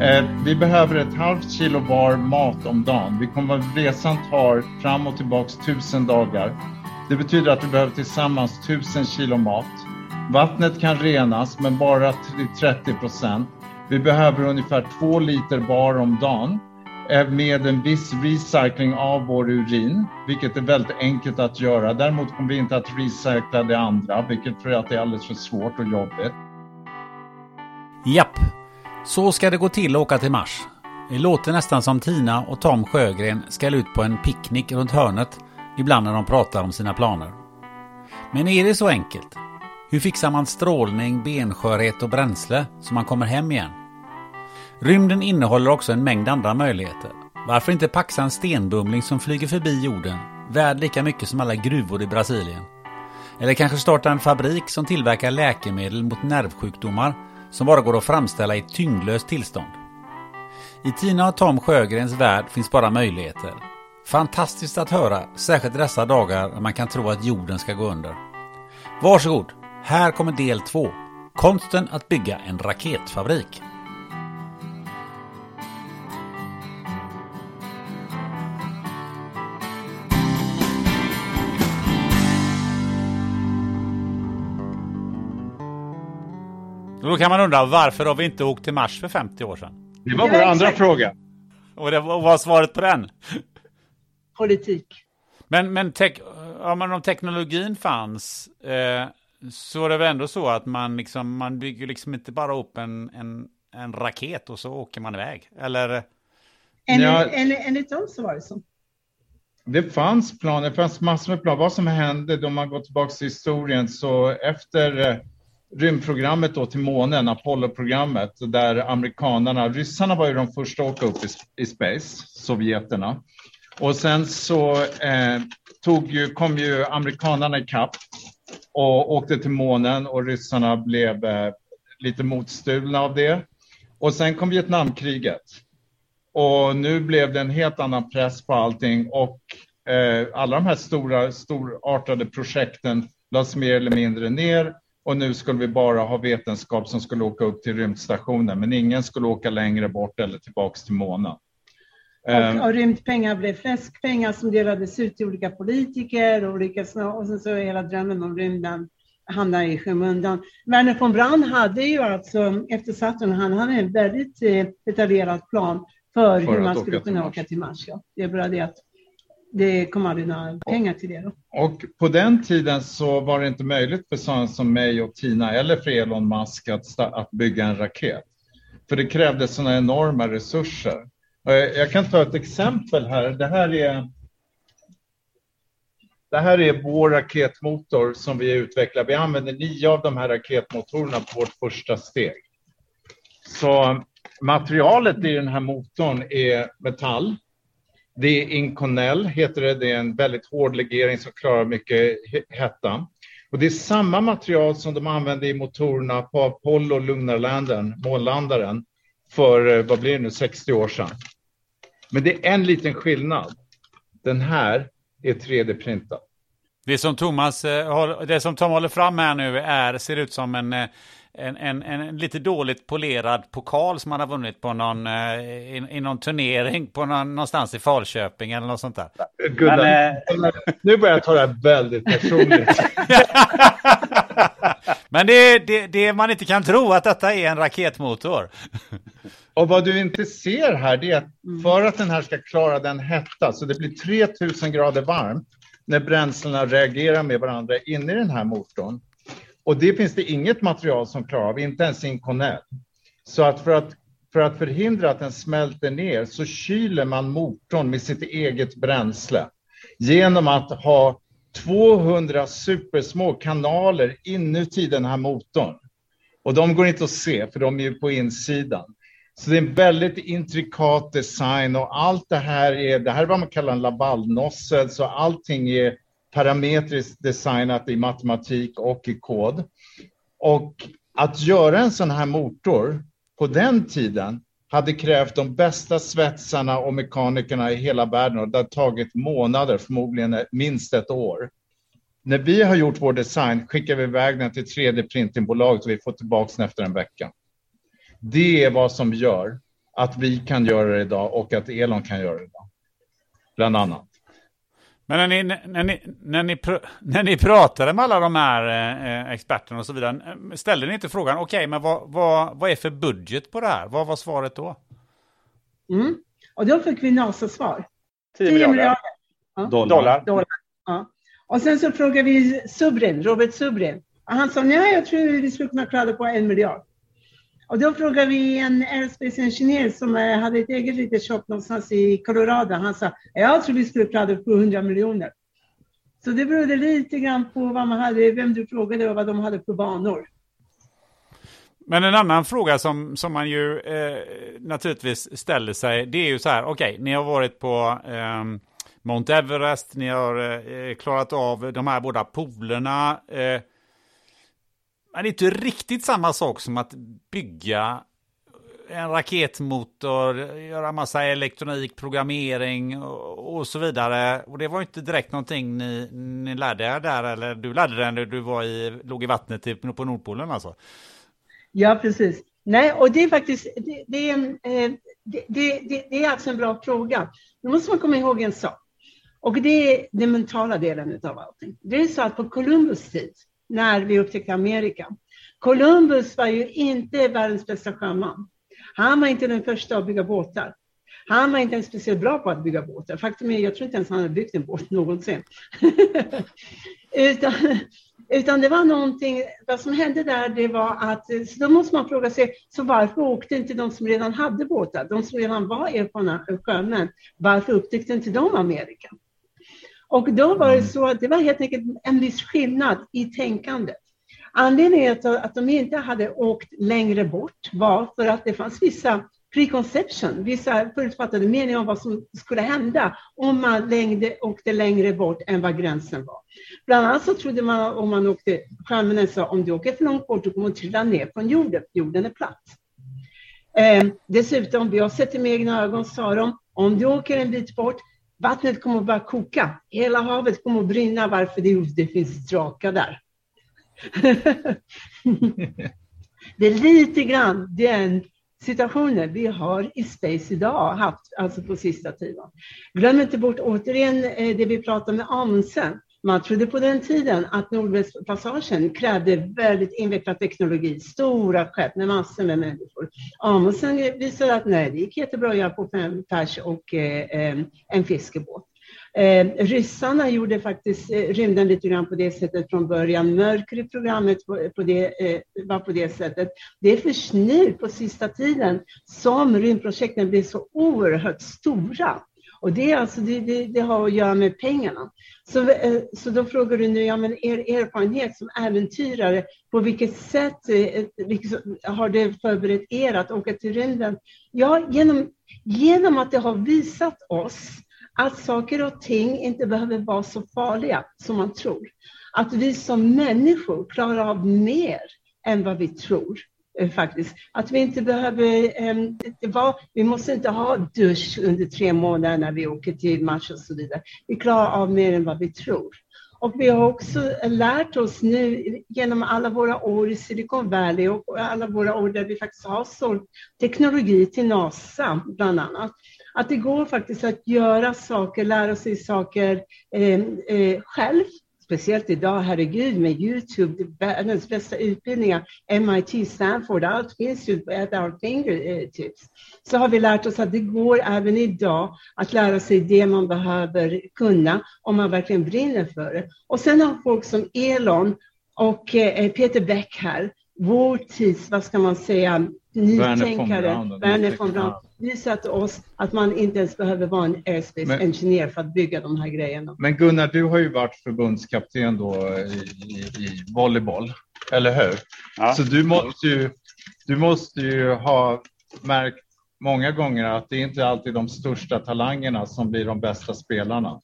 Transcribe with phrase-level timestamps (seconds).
[0.00, 3.18] Eh, vi behöver ett halvt kilo var mat om dagen.
[3.20, 6.56] Vi kommer, resan tar fram och tillbaks tusen dagar.
[7.08, 9.66] Det betyder att vi behöver tillsammans tusen kilo mat.
[10.30, 13.48] Vattnet kan renas, men bara till 30 procent.
[13.88, 16.58] Vi behöver ungefär två liter bar om dagen
[17.10, 21.94] eh, med en viss recycling av vår urin, vilket är väldigt enkelt att göra.
[21.94, 25.34] Däremot kommer vi inte att recycla det andra, vilket tror jag att är alldeles för
[25.34, 26.32] svårt och jobbigt.
[28.06, 28.38] Japp,
[29.04, 30.60] så ska det gå till att åka till Mars.
[31.10, 35.38] Det låter nästan som Tina och Tom Sjögren ska ut på en picknick runt hörnet
[35.78, 37.32] ibland när de pratar om sina planer.
[38.32, 39.36] Men är det så enkelt?
[39.90, 43.70] Hur fixar man strålning, benskörhet och bränsle så man kommer hem igen?
[44.80, 47.10] Rymden innehåller också en mängd andra möjligheter.
[47.48, 50.18] Varför inte paxa en stenbumling som flyger förbi jorden,
[50.50, 52.62] värd lika mycket som alla gruvor i Brasilien?
[53.40, 58.56] Eller kanske starta en fabrik som tillverkar läkemedel mot nervsjukdomar som bara går att framställa
[58.56, 59.72] i tyngdlöst tillstånd.
[60.84, 63.54] I Tina och Tom Sjögrens värld finns bara möjligheter.
[64.06, 68.14] Fantastiskt att höra, särskilt dessa dagar när man kan tro att jorden ska gå under.
[69.02, 69.52] Varsågod,
[69.84, 70.88] här kommer del två.
[71.34, 73.62] Konsten att bygga en raketfabrik.
[87.02, 90.02] Då kan man undra varför har vi inte åkt till Mars för 50 år sedan?
[90.04, 91.14] Det var vår andra fråga.
[91.76, 93.10] Och det var, vad var svaret på den?
[94.38, 94.86] Politik.
[95.48, 96.12] Men, men, tech,
[96.60, 99.08] ja, men om teknologin fanns eh,
[99.50, 102.78] så är det väl ändå så att man, liksom, man bygger liksom inte bara upp
[102.78, 105.50] en, en, en raket och så åker man iväg.
[105.60, 106.02] Eller?
[106.86, 107.24] Enligt, Ja.
[107.24, 108.62] enligt, enligt dem så var det så.
[109.64, 111.58] Det fanns planer, det fanns massor med planer.
[111.58, 115.16] Vad som hände om man går tillbaka till historien så efter eh,
[115.76, 121.24] rymdprogrammet då till månen, Apollo-programmet, där amerikanerna, ryssarna var ju de första att åka upp
[121.24, 123.22] i, i space, sovjeterna.
[123.80, 125.40] Och sen så eh,
[125.84, 127.90] tog ju, kom ju amerikanerna ikapp
[128.72, 131.52] och åkte till månen och ryssarna blev eh,
[131.98, 133.46] lite motstulna av det.
[133.98, 135.42] Och sen kom Vietnamkriget.
[136.34, 139.40] Och nu blev det en helt annan press på allting och
[139.92, 144.74] eh, alla de här stora, storartade projekten lades mer eller mindre ner
[145.04, 149.02] och nu skulle vi bara ha vetenskap som skulle åka upp till rymdstationen, men ingen
[149.02, 151.36] skulle åka längre bort eller tillbaks till månen.
[152.28, 157.38] Och, och rymdpengar blev fläskpengar som delades ut till olika politiker och, olika, och sen
[157.38, 158.88] så hela drömmen om rymden
[159.24, 160.42] hamnar i skymundan.
[160.66, 165.84] Werner von Braun hade ju alltså efter Saturn, han hade en väldigt eh, detaljerad plan
[166.14, 167.28] för, För hur man skulle kunna Mars.
[167.28, 167.84] åka till Mars.
[167.86, 168.02] Ja.
[168.16, 168.76] Det är bara det att
[169.52, 171.20] det kom aldrig några pengar till det.
[171.20, 171.32] Då.
[171.64, 175.52] Och på den tiden så var det inte möjligt för sådana som mig och Tina
[175.52, 178.24] eller för Elon Musk att, att bygga en raket.
[178.88, 181.06] För det krävdes sådana enorma resurser.
[181.48, 183.30] Eh, jag kan ta ett exempel här.
[183.30, 184.08] Det här är
[186.30, 189.04] det här är vår raketmotor som vi utvecklar.
[189.04, 192.42] Vi använder nio av de här raketmotorerna på vårt första steg.
[193.46, 194.04] Så
[194.40, 197.36] materialet i den här motorn är metall.
[198.20, 199.74] Det är Inconel, heter det.
[199.74, 202.18] Det är en väldigt hård legering som klarar mycket
[202.48, 203.06] hetta.
[203.50, 208.84] Och det är samma material som de använde i motorerna på Apollo Lugnarlanden, månlandaren,
[209.30, 211.10] för eh, vad blir det nu, 60 år sedan.
[212.10, 213.54] Men det är en liten skillnad.
[214.24, 214.88] Den här
[215.22, 216.20] är 3D-printad.
[216.86, 220.54] Det som Thomas, eh, det som Tom håller fram här nu är, ser ut som
[220.54, 220.88] en, eh,
[221.38, 225.86] en, en, en lite dåligt polerad pokal som han har vunnit på någon, eh, i,
[225.90, 229.08] i någon turnering på någon, någonstans i Falköping eller något sånt där.
[229.48, 232.68] Gunnar, Men, nu börjar jag ta det här väldigt personligt.
[235.08, 238.48] Men det, det, det man inte kan tro att detta är en raketmotor.
[239.54, 242.78] Och vad du inte ser här, det är att för att den här ska klara
[242.78, 245.48] den hetta, så det blir 3000 grader varmt,
[245.84, 249.00] när bränslena reagerar med varandra inne i den här motorn.
[249.64, 252.58] Och det finns det inget material som klarar av, inte ens Inconel.
[253.24, 253.94] Så att för, att
[254.32, 259.46] för att förhindra att den smälter ner så kyler man motorn med sitt eget bränsle
[259.98, 261.20] genom att ha
[261.64, 265.74] 200 supersmå kanaler inuti den här motorn.
[266.44, 268.94] Och de går inte att se för de är ju på insidan.
[269.34, 273.26] Så det är en väldigt intrikat design och allt det här är, det här är
[273.26, 275.96] vad man kallar en labalnossel, så allting är
[276.30, 279.64] parametriskt designat i matematik och i kod.
[280.38, 280.74] Och
[281.14, 283.04] att göra en sån här motor
[283.38, 288.58] på den tiden hade krävt de bästa svetsarna och mekanikerna i hela världen och det
[288.58, 291.50] har tagit månader, förmodligen minst ett år.
[292.22, 296.12] När vi har gjort vår design skickar vi iväg den till 3D-printingbolaget och vi får
[296.12, 297.32] tillbaka den efter en vecka.
[298.20, 299.60] Det är vad som gör
[299.92, 302.68] att vi kan göra det idag och att Elon kan göra det idag.
[303.56, 304.09] Bland annat.
[305.10, 306.58] Men när ni, när ni, när ni,
[307.00, 308.66] när ni pratade med alla de här
[309.26, 312.58] eh, experterna och så vidare, eh, ställde ni inte frågan, okej, okay, men vad, vad,
[312.58, 313.88] vad är för budget på det här?
[313.88, 314.76] Vad var svaret då?
[315.92, 316.16] Mm.
[316.54, 317.88] Och då fick vi NASA-svar.
[318.38, 318.98] 10 miljarder, miljarder.
[319.56, 319.64] Ja.
[319.64, 320.24] dollar.
[320.24, 320.46] dollar.
[320.86, 321.10] Ja.
[321.46, 324.02] Och sen så frågade vi Subrin, Robert Subrin.
[324.24, 326.82] Och han sa, nej, jag tror vi skulle kunna klara på en miljard.
[327.70, 331.92] Och då frågade vi en aerospace engineer som eh, hade ett eget litet shop någonstans
[331.92, 332.74] i Colorado.
[332.74, 335.30] Han sa, jag tror vi skulle klara på 100 miljoner.
[336.24, 339.38] Så det berodde lite grann på vad man hade, vem du frågade och vad de
[339.38, 340.26] hade för banor.
[341.86, 344.18] Men en annan fråga som, som man ju eh,
[344.60, 348.44] naturligtvis ställer sig, det är ju så här, okej, okay, ni har varit på eh,
[349.02, 353.20] Mount Everest, ni har eh, klarat av de här båda polerna.
[353.28, 353.60] Eh,
[355.12, 356.94] men det är inte riktigt samma sak som att
[357.30, 358.04] bygga
[358.90, 364.42] en raketmotor, göra massa elektronik, programmering och, och, så vidare.
[364.42, 368.12] Och det var inte direkt någonting ni, ni lärde er där, eller du lärde dig
[368.12, 370.74] när du var i, låg i vattnet på Nordpolen alltså?
[371.72, 372.42] Ja, precis.
[372.62, 374.90] Nej, och det är faktiskt, det, det är, en, eh,
[375.24, 375.80] det, det,
[376.10, 377.28] det, är alltså en bra fråga.
[377.62, 378.78] Nu måste man komma ihåg en sak.
[379.40, 381.76] Och det är den mentala delen av allting.
[381.80, 383.32] Det är så att på Columbus tid,
[383.70, 385.08] när vi upptäckte Amerika.
[385.58, 388.48] Columbus var ju inte världens bästa sjöman.
[388.94, 390.74] Han var inte den första att bygga båtar.
[391.26, 393.16] Han var inte ens speciellt bra på att bygga båtar.
[393.16, 395.42] Faktum är, jag tror inte ens han hade byggt en båt någonsin.
[397.12, 397.52] utan,
[398.28, 402.08] utan det var någonting, vad som hände där, det var att, så då måste man
[402.08, 405.88] fråga sig, så varför åkte inte de som redan hade båtar, de som redan var
[405.88, 409.08] erfarna sjömän, varför upptäckte inte de Amerika?
[410.10, 410.86] Och då var det mm.
[410.86, 413.96] så att det var helt enkelt en viss skillnad i tänkandet.
[414.52, 419.24] Anledningen till att de inte hade åkt längre bort var för att det fanns vissa
[419.54, 425.42] preconception, vissa förutfattade meningar om vad som skulle hända om man längde, åkte längre bort
[425.46, 426.36] än vad gränsen var.
[426.86, 430.26] Bland annat så trodde man om man åkte, stjärnorna sa om du åker för långt
[430.26, 432.62] bort du kommer att trilla ner från jorden, jorden är platt.
[433.76, 437.50] Eh, dessutom, vi har sett det med egna ögon, sa de, om du åker en
[437.50, 437.96] bit bort
[438.40, 439.80] Vattnet kommer att börja koka.
[439.90, 441.26] Hela havet kommer att brinna.
[441.26, 441.60] Varför?
[441.60, 443.20] Det, det finns drakar där.
[446.56, 448.24] det är lite grann den
[448.62, 452.44] situationen vi har i Space idag, haft alltså på sista tiden.
[452.94, 456.00] Glöm inte bort återigen eh, det vi pratade med Amundsen.
[456.22, 462.44] Man trodde på den tiden att Nordvästpassagen krävde väldigt invecklad teknologi, stora skepp med massor
[462.44, 463.08] med människor.
[463.38, 467.58] Amundsen visade att nej, det gick jättebra att göra på fem pers och eh, eh,
[467.88, 468.66] en fiskebåt.
[469.14, 473.34] Eh, ryssarna gjorde faktiskt eh, rymden lite grann på det sättet från början.
[473.34, 476.48] Mörker i programmet på, på det, eh, var på det sättet.
[476.80, 482.22] Det är först nu på sista tiden som rymdprojekten blir så oerhört stora.
[482.60, 485.10] Och det, alltså, det, det, det, har att göra med pengarna.
[485.48, 490.16] Så, eh, så då frågar du nu, ja, men er erfarenhet som äventyrare, på vilket
[490.16, 490.60] sätt
[491.16, 494.18] liksom, har det förberett er att åka till rymden?
[494.50, 495.30] Ja, genom,
[495.64, 497.68] genom att det har visat oss
[498.14, 501.88] att saker och ting inte behöver vara så farliga som man tror.
[502.32, 505.00] Att vi som människor klarar av mer
[505.46, 506.38] än vad vi tror.
[506.80, 507.36] Eh, faktiskt.
[507.52, 512.52] Att vi inte behöver, ehm, var, vi måste inte ha dusch under tre månader när
[512.52, 514.02] vi åker till match och så vidare.
[514.26, 515.90] Vi klarar av mer än vad vi tror.
[516.38, 521.40] Och vi har också lärt oss nu genom alla våra år i Silicon Valley och
[521.40, 523.22] alla våra år där vi faktiskt har sålt
[523.60, 525.92] teknologi till NASA bland annat,
[526.34, 529.62] att det går faktiskt att göra saker, lära sig saker
[529.96, 530.20] eh,
[530.56, 531.24] eh, själv
[531.70, 535.44] speciellt idag, herregud, med Youtube, världens bästa utbildningar,
[535.80, 539.22] MIT, Stanford, allt finns ju at our fingertips.
[539.22, 539.28] Eh,
[539.62, 543.28] Så har vi lärt oss att det går även idag att lära sig det man
[543.28, 546.28] behöver kunna om man verkligen brinner för det.
[546.46, 548.16] Och sen har folk som Elon
[548.56, 554.72] och eh, Peter Beck här, vår tids, vad ska man säga, nytänkare, Werner von Braun,
[554.98, 559.00] visat oss att man inte ens behöver vara en airspace men, engineer för att bygga
[559.00, 559.76] de här grejerna.
[559.78, 562.52] Men Gunnar, du har ju varit förbundskapten då i,
[562.86, 564.12] i, i volleyboll,
[564.52, 564.98] eller hur?
[565.36, 565.54] Ja.
[565.54, 566.50] Så du måste, ju,
[567.06, 568.42] du måste ju ha
[568.82, 569.24] märkt
[569.64, 574.00] många gånger att det är inte alltid de största talangerna som blir de bästa spelarna.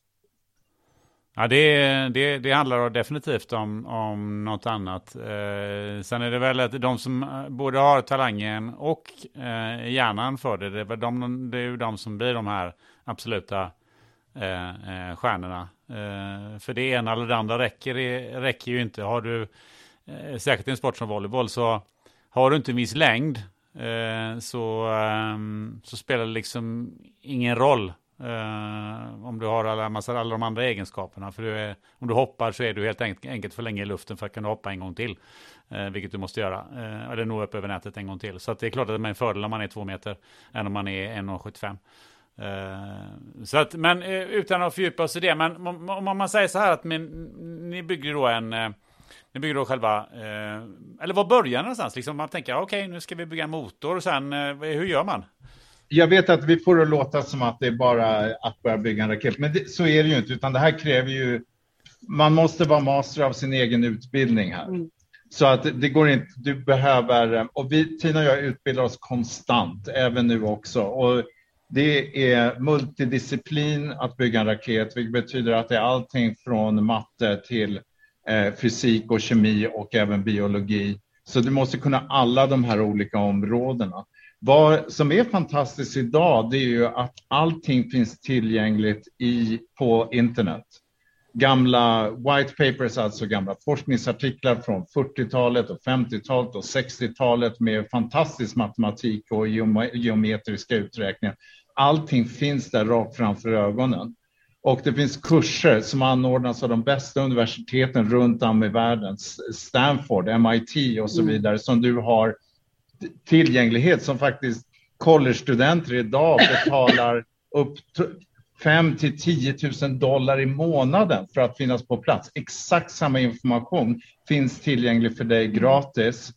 [1.38, 5.16] Ja, det, det, det handlar definitivt om, om något annat.
[5.16, 10.38] Eh, sen är det väl att de som eh, både har talangen och eh, hjärnan
[10.38, 12.74] för det, det är, väl de, det är ju de som blir de här
[13.04, 13.70] absoluta
[14.34, 14.68] eh,
[15.10, 15.68] eh stjärnorna.
[15.88, 17.94] Eh, för det ena eller det andra räcker,
[18.40, 19.02] räcker ju inte.
[19.02, 19.42] Har du,
[20.06, 21.82] eh, särskilt i en sport som volleyboll, så
[22.30, 23.42] har du inte en viss längd
[23.74, 30.18] eh, så, ehm, så spelar det liksom ingen roll Uh, om du har alla, massa,
[30.18, 31.32] alla de andra egenskaperna.
[31.32, 34.16] För du är, om du hoppar så är du helt enkelt för länge i luften
[34.16, 35.18] för att kunna hoppa en gång till.
[35.72, 36.64] Uh, vilket du måste göra.
[36.72, 38.40] Uh, eller nå upp över nätet en gång till.
[38.40, 40.16] Så det är klart att det är en fördel om man är två meter
[40.52, 41.76] än om man är 1,75.
[42.38, 46.48] Uh, så att, men utan att fördjupa oss i det, men om, om man säger
[46.48, 47.04] så här att min,
[47.70, 48.50] ni bygger då en,
[49.32, 50.06] ni bygger då själva,
[51.00, 51.96] eller var börjar någonstans?
[51.96, 55.04] Liksom man tänker, okej, okay, nu ska vi bygga en motor och sen, hur gör
[55.04, 55.24] man?
[55.88, 59.04] Jag vet att vi får det låta som att det är bara att börja bygga
[59.04, 61.42] en raket, men det, så är det ju inte, utan det här kräver ju.
[62.08, 64.68] Man måste vara master av sin egen utbildning här.
[64.68, 64.90] Mm.
[65.30, 69.88] Så att det går inte, du behöver, och vi, Tina och jag utbildar oss konstant,
[69.88, 70.82] även nu också.
[70.82, 71.24] Och
[71.68, 77.42] det är multidisciplin att bygga en raket, vilket betyder att det är allting från matte
[77.48, 77.80] till
[78.28, 81.00] eh, fysik och kemi och även biologi.
[81.24, 84.04] Så du måste kunna alla de här olika områdena.
[84.38, 90.64] Vad som är fantastiskt idag, det är ju att allting finns tillgängligt i, på internet.
[91.32, 99.24] Gamla white papers, alltså gamla forskningsartiklar från 40-talet och 50-talet och 60-talet med fantastisk matematik
[99.30, 99.48] och
[99.94, 101.36] geometriska uträkningar.
[101.74, 104.14] Allting finns där rakt framför ögonen.
[104.62, 109.16] Och det finns kurser som anordnas av de bästa universiteten runt om i världen,
[109.52, 111.32] Stanford, MIT och så mm.
[111.32, 112.36] vidare, som du har
[113.24, 114.66] tillgänglighet som faktiskt
[114.98, 117.24] college-studenter idag betalar
[117.54, 117.74] upp
[118.62, 122.30] 5 till 10 000 dollar i månaden för att finnas på plats.
[122.34, 126.32] Exakt samma information finns tillgänglig för dig gratis.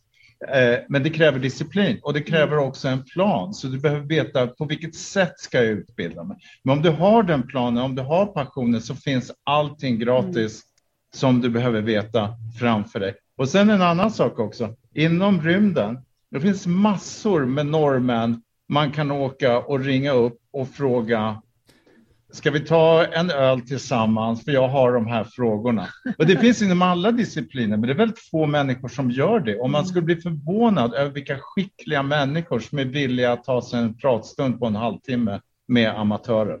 [0.48, 3.54] Eh, men det kräver disciplin och det kräver också en plan.
[3.54, 6.36] Så du behöver veta på vilket sätt ska jag utbilda mig.
[6.62, 10.62] Men om du har den planen, om du har passionen så finns allting gratis
[11.14, 13.14] som du behöver veta framför dig.
[13.36, 14.74] Och sen en annan sak också.
[14.94, 15.98] Inom rymden
[16.30, 21.42] det finns massor med norrmän man kan åka och ringa upp och fråga
[22.32, 24.44] Ska vi ta en öl tillsammans?
[24.44, 25.86] För jag har de här frågorna.
[26.18, 29.58] Och det finns inom alla discipliner, men det är väldigt få människor som gör det.
[29.58, 33.80] Och man skulle bli förvånad över vilka skickliga människor som är villiga att ta sig
[33.80, 36.60] en pratstund på en halvtimme med amatörer.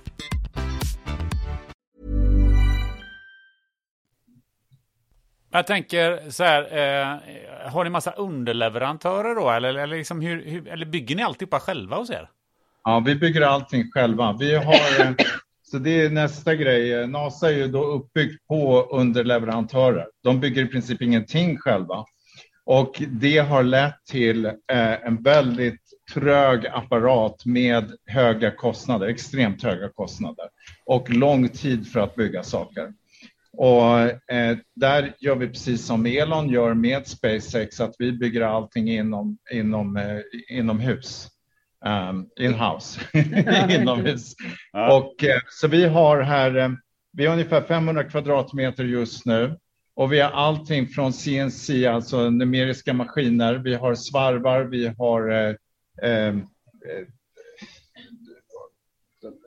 [5.51, 9.49] Jag tänker så här, eh, har ni massa underleverantörer då?
[9.49, 12.29] Eller, eller, liksom hur, hur, eller bygger ni alltihopa själva hos er?
[12.83, 14.37] Ja, vi bygger allting själva.
[14.39, 15.11] Vi har, eh,
[15.63, 17.07] så det är nästa grej.
[17.07, 20.07] NASA är ju då uppbyggt på underleverantörer.
[20.23, 22.05] De bygger i princip ingenting själva.
[22.65, 24.53] Och det har lett till eh,
[25.05, 25.81] en väldigt
[26.13, 30.45] trög apparat med höga kostnader, extremt höga kostnader
[30.85, 32.93] och lång tid för att bygga saker.
[33.57, 33.99] Och
[34.33, 39.37] eh, där gör vi precis som Elon gör med SpaceX, att vi bygger allting inom,
[39.51, 41.27] inom, eh, inomhus.
[41.85, 43.01] Um, in-house,
[43.81, 44.35] inomhus.
[44.71, 44.97] Ja.
[44.97, 46.69] Och, eh, så vi har här, eh,
[47.13, 49.57] vi har ungefär 500 kvadratmeter just nu.
[49.95, 53.55] Och vi har allting från CNC, alltså numeriska maskiner.
[53.55, 55.55] Vi har svarvar, vi har eh,
[56.03, 56.35] eh,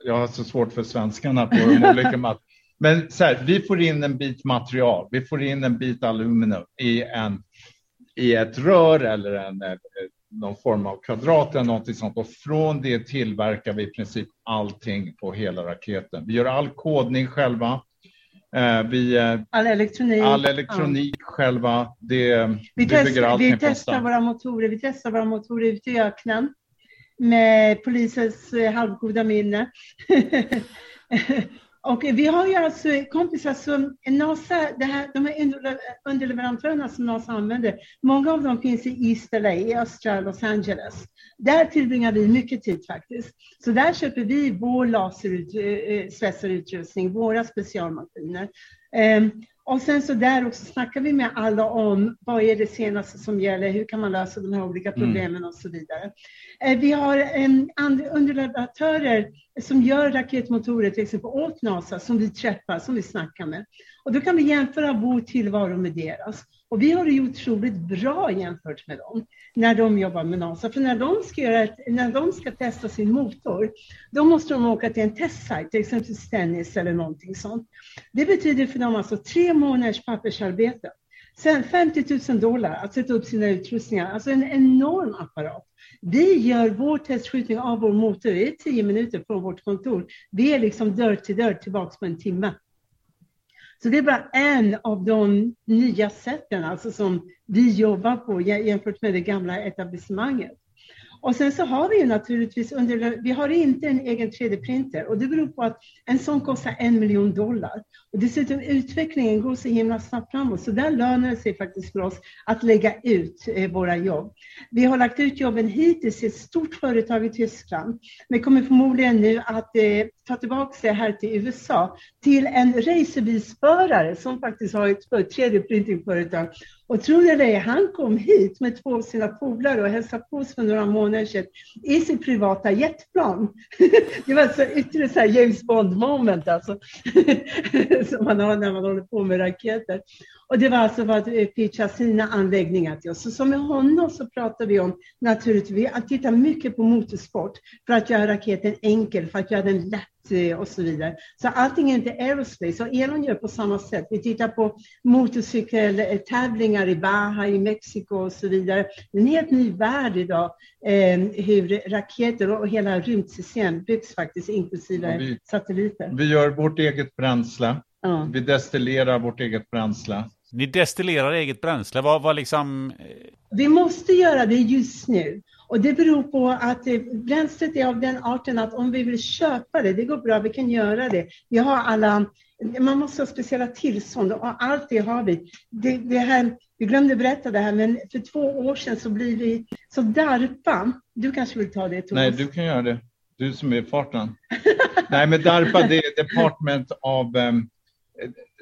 [0.03, 2.41] jag har så svårt för svenskarna på de olika mat.
[2.79, 6.65] Men så här, vi får in en bit material, vi får in en bit aluminium
[6.81, 7.43] i, en,
[8.15, 9.73] i ett rör eller en, eh,
[10.31, 15.15] någon form av kvadrat eller någonting sånt och från det tillverkar vi i princip allting
[15.15, 16.23] på hela raketen.
[16.27, 17.81] Vi gör all kodning själva.
[18.55, 21.25] Eh, vi, eh, all elektronik, all elektronik ja.
[21.25, 21.87] själva.
[21.99, 24.69] Det, vi, vi, test, vi testar våra motorer.
[24.69, 26.53] Vi testar våra motorer ute i öknen
[27.17, 29.71] med polisens halvgoda minne.
[31.85, 35.35] Och vi har ju alltså kompisar som NASA, det här, de här
[36.09, 41.03] underleverantörerna som NASA använder, många av dem finns i East LA, i östra Los Angeles.
[41.37, 43.35] Där tillbringar vi mycket tid faktiskt.
[43.63, 48.49] Så där köper vi vår laserutrustning, eh, eh, våra specialmaskiner.
[48.95, 49.31] Ehm,
[49.65, 53.39] och sen så där också snackar vi med alla om vad är det senaste som
[53.39, 54.99] gäller, hur kan man lösa de här olika mm.
[54.99, 55.47] problemen mm.
[55.47, 56.11] och så vidare.
[56.59, 57.69] Eh, vi har en
[58.11, 59.27] underleverantörer
[59.61, 63.65] som gör raketmotorer till exempel åt NASA som vi träffar, som vi snackar med.
[64.05, 66.43] Och då kan vi jämföra vår tillvaro med deras.
[66.69, 70.71] Och vi har det ju otroligt bra jämfört med dem när de jobbar med NASA.
[70.71, 73.71] För när de ska, göra ett, när de ska testa sin motor,
[74.11, 77.67] då måste de åka till en testsajt, till exempel Stennis eller någonting sånt.
[78.11, 80.91] Det betyder för dem alltså tre månaders pappersarbete.
[81.37, 85.65] Sen 50 000 dollar att sätta upp sina utrustningar, alltså en enorm apparat.
[86.01, 90.05] Vi gör vår testskjutning av vår motor i tio minuter från vårt kontor.
[90.31, 92.53] Vi är liksom dörr till dörr tillbaka på en timme.
[93.83, 99.01] Så det är bara en av de nya sätten alltså som vi jobbar på jämfört
[99.01, 100.51] med det gamla etablissemanget.
[101.25, 105.17] Och sen så har vi ju naturligtvis under, vi har inte en egen 3D-printer och
[105.17, 107.83] det beror på att en sån kostar en miljon dollar.
[108.13, 112.01] Och dessutom utvecklingen går så himla snabbt framåt så där lönar det sig faktiskt för
[112.01, 114.33] oss att lägga ut eh, våra jobb.
[114.71, 119.21] Vi har lagt ut jobben hittills i ett stort företag i Tyskland, men kommer förmodligen
[119.21, 124.87] nu att eh, ta tillbaka det här till USA till en racerbilsförare som faktiskt har
[124.87, 126.49] ett 3D-printingföretag
[126.87, 130.37] och tror det eller han kom hit med två av sina polare och hälsade på
[130.37, 131.45] oss för några månader sedan
[131.83, 133.53] i sitt privata jetplan.
[134.25, 136.79] det var alltså så ytterligare så James Bond moment alltså,
[138.09, 140.01] som man har när man håller på med raketer.
[140.47, 143.21] Och det var alltså för att pitcha sina anläggningar till oss.
[143.21, 147.51] Så som med honom så pratar vi om naturligtvis att titta mycket på motorsport
[147.87, 151.15] för att göra raketen enkel, för att göra den lätt Eh, och så vidare.
[151.41, 152.83] Så allting är inte aerospace.
[152.83, 154.07] Och Elon gör på samma sätt.
[154.09, 158.85] Vi tittar på motorcykeltävlingar i Baja i Mexiko och så vidare.
[159.11, 160.51] En helt ny värld idag,
[160.85, 166.11] eh, hur raketer och hela rymdsystem byggs faktiskt, inklusive vi, satelliter.
[166.13, 167.75] Vi gör vårt eget bränsle.
[168.05, 168.27] Ja.
[168.33, 170.23] Vi destillerar vårt eget bränsle.
[170.51, 172.01] Ni destillerar eget bränsle.
[172.01, 172.93] Vad, vad liksom...
[173.51, 175.41] Vi måste göra det just nu.
[175.67, 179.81] Och det beror på att bränslet är av den arten att om vi vill köpa
[179.81, 181.27] det, det går bra, vi kan göra det.
[181.49, 182.25] Vi har alla,
[182.79, 185.51] man måste ha speciella tillstånd och allt det har vi.
[185.69, 189.37] Det, det här, vi glömde berätta det här, men för två år sedan så blir
[189.37, 189.65] vi,
[189.95, 192.21] så DARPA, du kanske vill ta det Thomas?
[192.21, 192.99] Nej, du kan göra det.
[193.37, 194.35] Du som är i farten.
[195.09, 197.69] Nej, men DARPA, det är Department of um,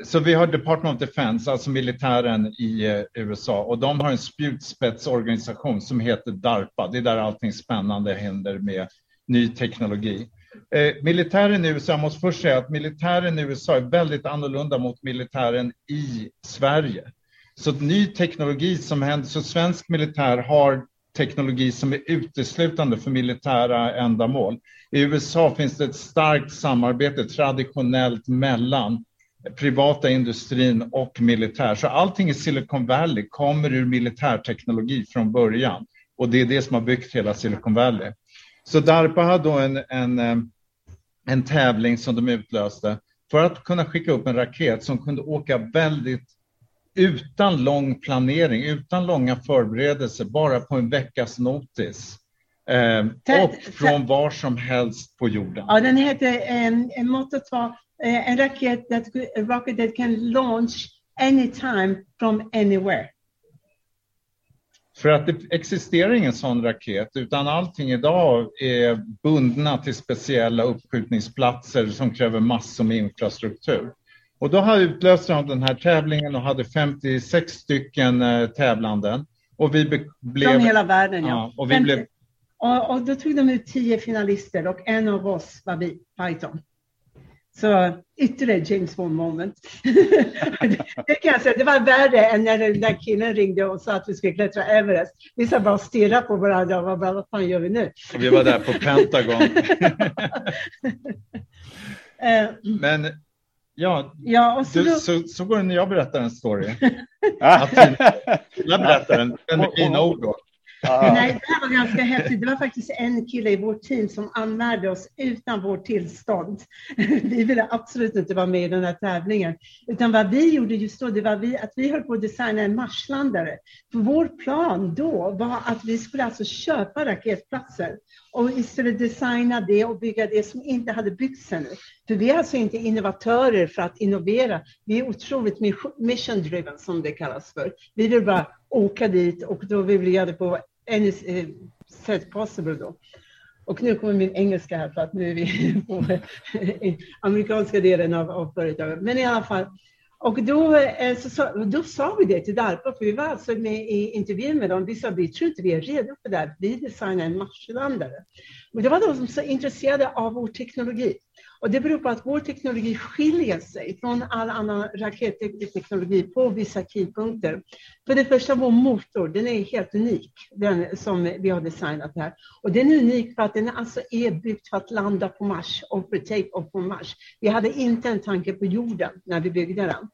[0.03, 4.17] så vi har Department of Defense, alltså militären i eh, USA, och de har en
[4.17, 6.87] spjutspetsorganisation som heter DARPA.
[6.87, 8.87] Det är där allting spännande händer med
[9.27, 10.29] ny teknologi.
[10.75, 14.77] Eh, militären i USA, jag måste först säga att militären i USA är väldigt annorlunda
[14.77, 17.03] mot militären i Sverige.
[17.55, 20.85] Så ny teknologi som händer, så svensk militär har
[21.17, 24.59] teknologi som är uteslutande för militära ändamål.
[24.91, 29.05] I USA finns det ett starkt samarbete traditionellt mellan
[29.55, 31.75] privata industrin och militär.
[31.75, 35.85] Så allting i Silicon Valley kommer ur militärteknologi från början.
[36.17, 38.11] Och det är det som har byggt hela Silicon Valley.
[38.63, 40.37] Så DARPA hade då en, en, eh,
[41.27, 42.99] en tävling som de utlöste
[43.31, 46.29] för att kunna skicka upp en raket som kunde åka väldigt
[46.95, 52.17] utan lång planering, utan långa förberedelser, bara på en veckas notis.
[52.69, 53.05] Eh,
[53.43, 55.65] och från var som helst på jorden.
[55.67, 57.75] Ja, den heter, en, en mottot var
[58.07, 60.89] en raket that, a rocket that can launch
[61.21, 63.09] anytime from anywhere.
[64.97, 71.87] För att det existerar ingen sån raket, utan allting idag är bundna till speciella uppskjutningsplatser
[71.87, 73.93] som kräver massor med infrastruktur.
[74.39, 79.25] Och då har utlöste de den här tävlingen och hade 56 stycken eh, tävlanden.
[79.57, 79.85] Och vi
[80.21, 80.49] blev...
[80.49, 81.29] Från hela världen, ja.
[81.29, 81.83] ja och, vi 50...
[81.83, 82.05] blev...
[82.57, 86.61] och, och då tog de ut tio finalister och en av oss var vi, Python.
[87.59, 89.55] Så ytterligare James Bond moment.
[91.07, 93.93] det, kan jag säga, det var värre än när den där killen ringde och sa
[93.93, 95.13] att vi skulle klättra Everest.
[95.35, 97.91] Vi sa bara stirra på varandra och var bara, vad fan gör vi nu?
[98.17, 99.41] vi var där på Pentagon.
[102.23, 103.07] Eh, Men
[103.75, 104.95] ja, ja och så, du, då...
[104.95, 106.75] så, så går det när jag berättar en story.
[108.55, 110.35] jag berättar den med mina ord då.
[110.83, 111.13] Ah.
[111.13, 112.41] Nej, det här var ganska häftigt.
[112.41, 116.61] Det var faktiskt en kille i vårt team som anmälde oss utan vårt tillstånd.
[117.23, 119.55] Vi ville absolut inte vara med i den här tävlingen.
[119.87, 122.61] Utan vad vi gjorde just då, det var vi, att vi höll på att designa
[122.61, 123.57] en marslandare.
[123.91, 127.97] För vår plan då var att vi skulle alltså köpa raketplatser
[128.33, 131.69] och istället designa det och bygga det som inte hade byggts ännu.
[132.07, 134.61] För vi är alltså inte innovatörer för att innovera.
[134.85, 135.59] Vi är otroligt
[135.97, 137.73] mission driven som det kallas för.
[137.95, 140.59] Vi vill bara åka dit och då vill vi göra det på
[140.91, 141.49] any eh, uh,
[141.87, 142.95] set possible då.
[143.65, 146.05] Och nu kommer min engelska här för att nu är vi på
[147.19, 149.01] amerikanska delen av, av företaget.
[149.01, 149.65] Men i alla fall,
[150.23, 153.81] och då, eh, så, då sa vi det till DARPA, för vi var alltså med
[153.81, 154.85] i intervjun med dem.
[154.85, 156.55] Vi sa vi tror inte vi är redo för det här.
[156.59, 158.23] Vi designar en matchlandare.
[158.73, 161.13] Och det var de som var så intresserade av vår teknologi.
[161.63, 166.85] Och det beror på att vår teknologi skiljer sig från all annan raketteknologi på vissa
[166.85, 167.61] keypunkter.
[168.07, 172.33] För det första, vår motor, den är helt unik, den som vi har designat här.
[172.63, 175.83] Och den är unik för att den alltså är byggd för att landa på Mars
[175.89, 177.15] och för take-off på Mars.
[177.39, 180.09] Vi hade inte en tanke på jorden när vi byggde den.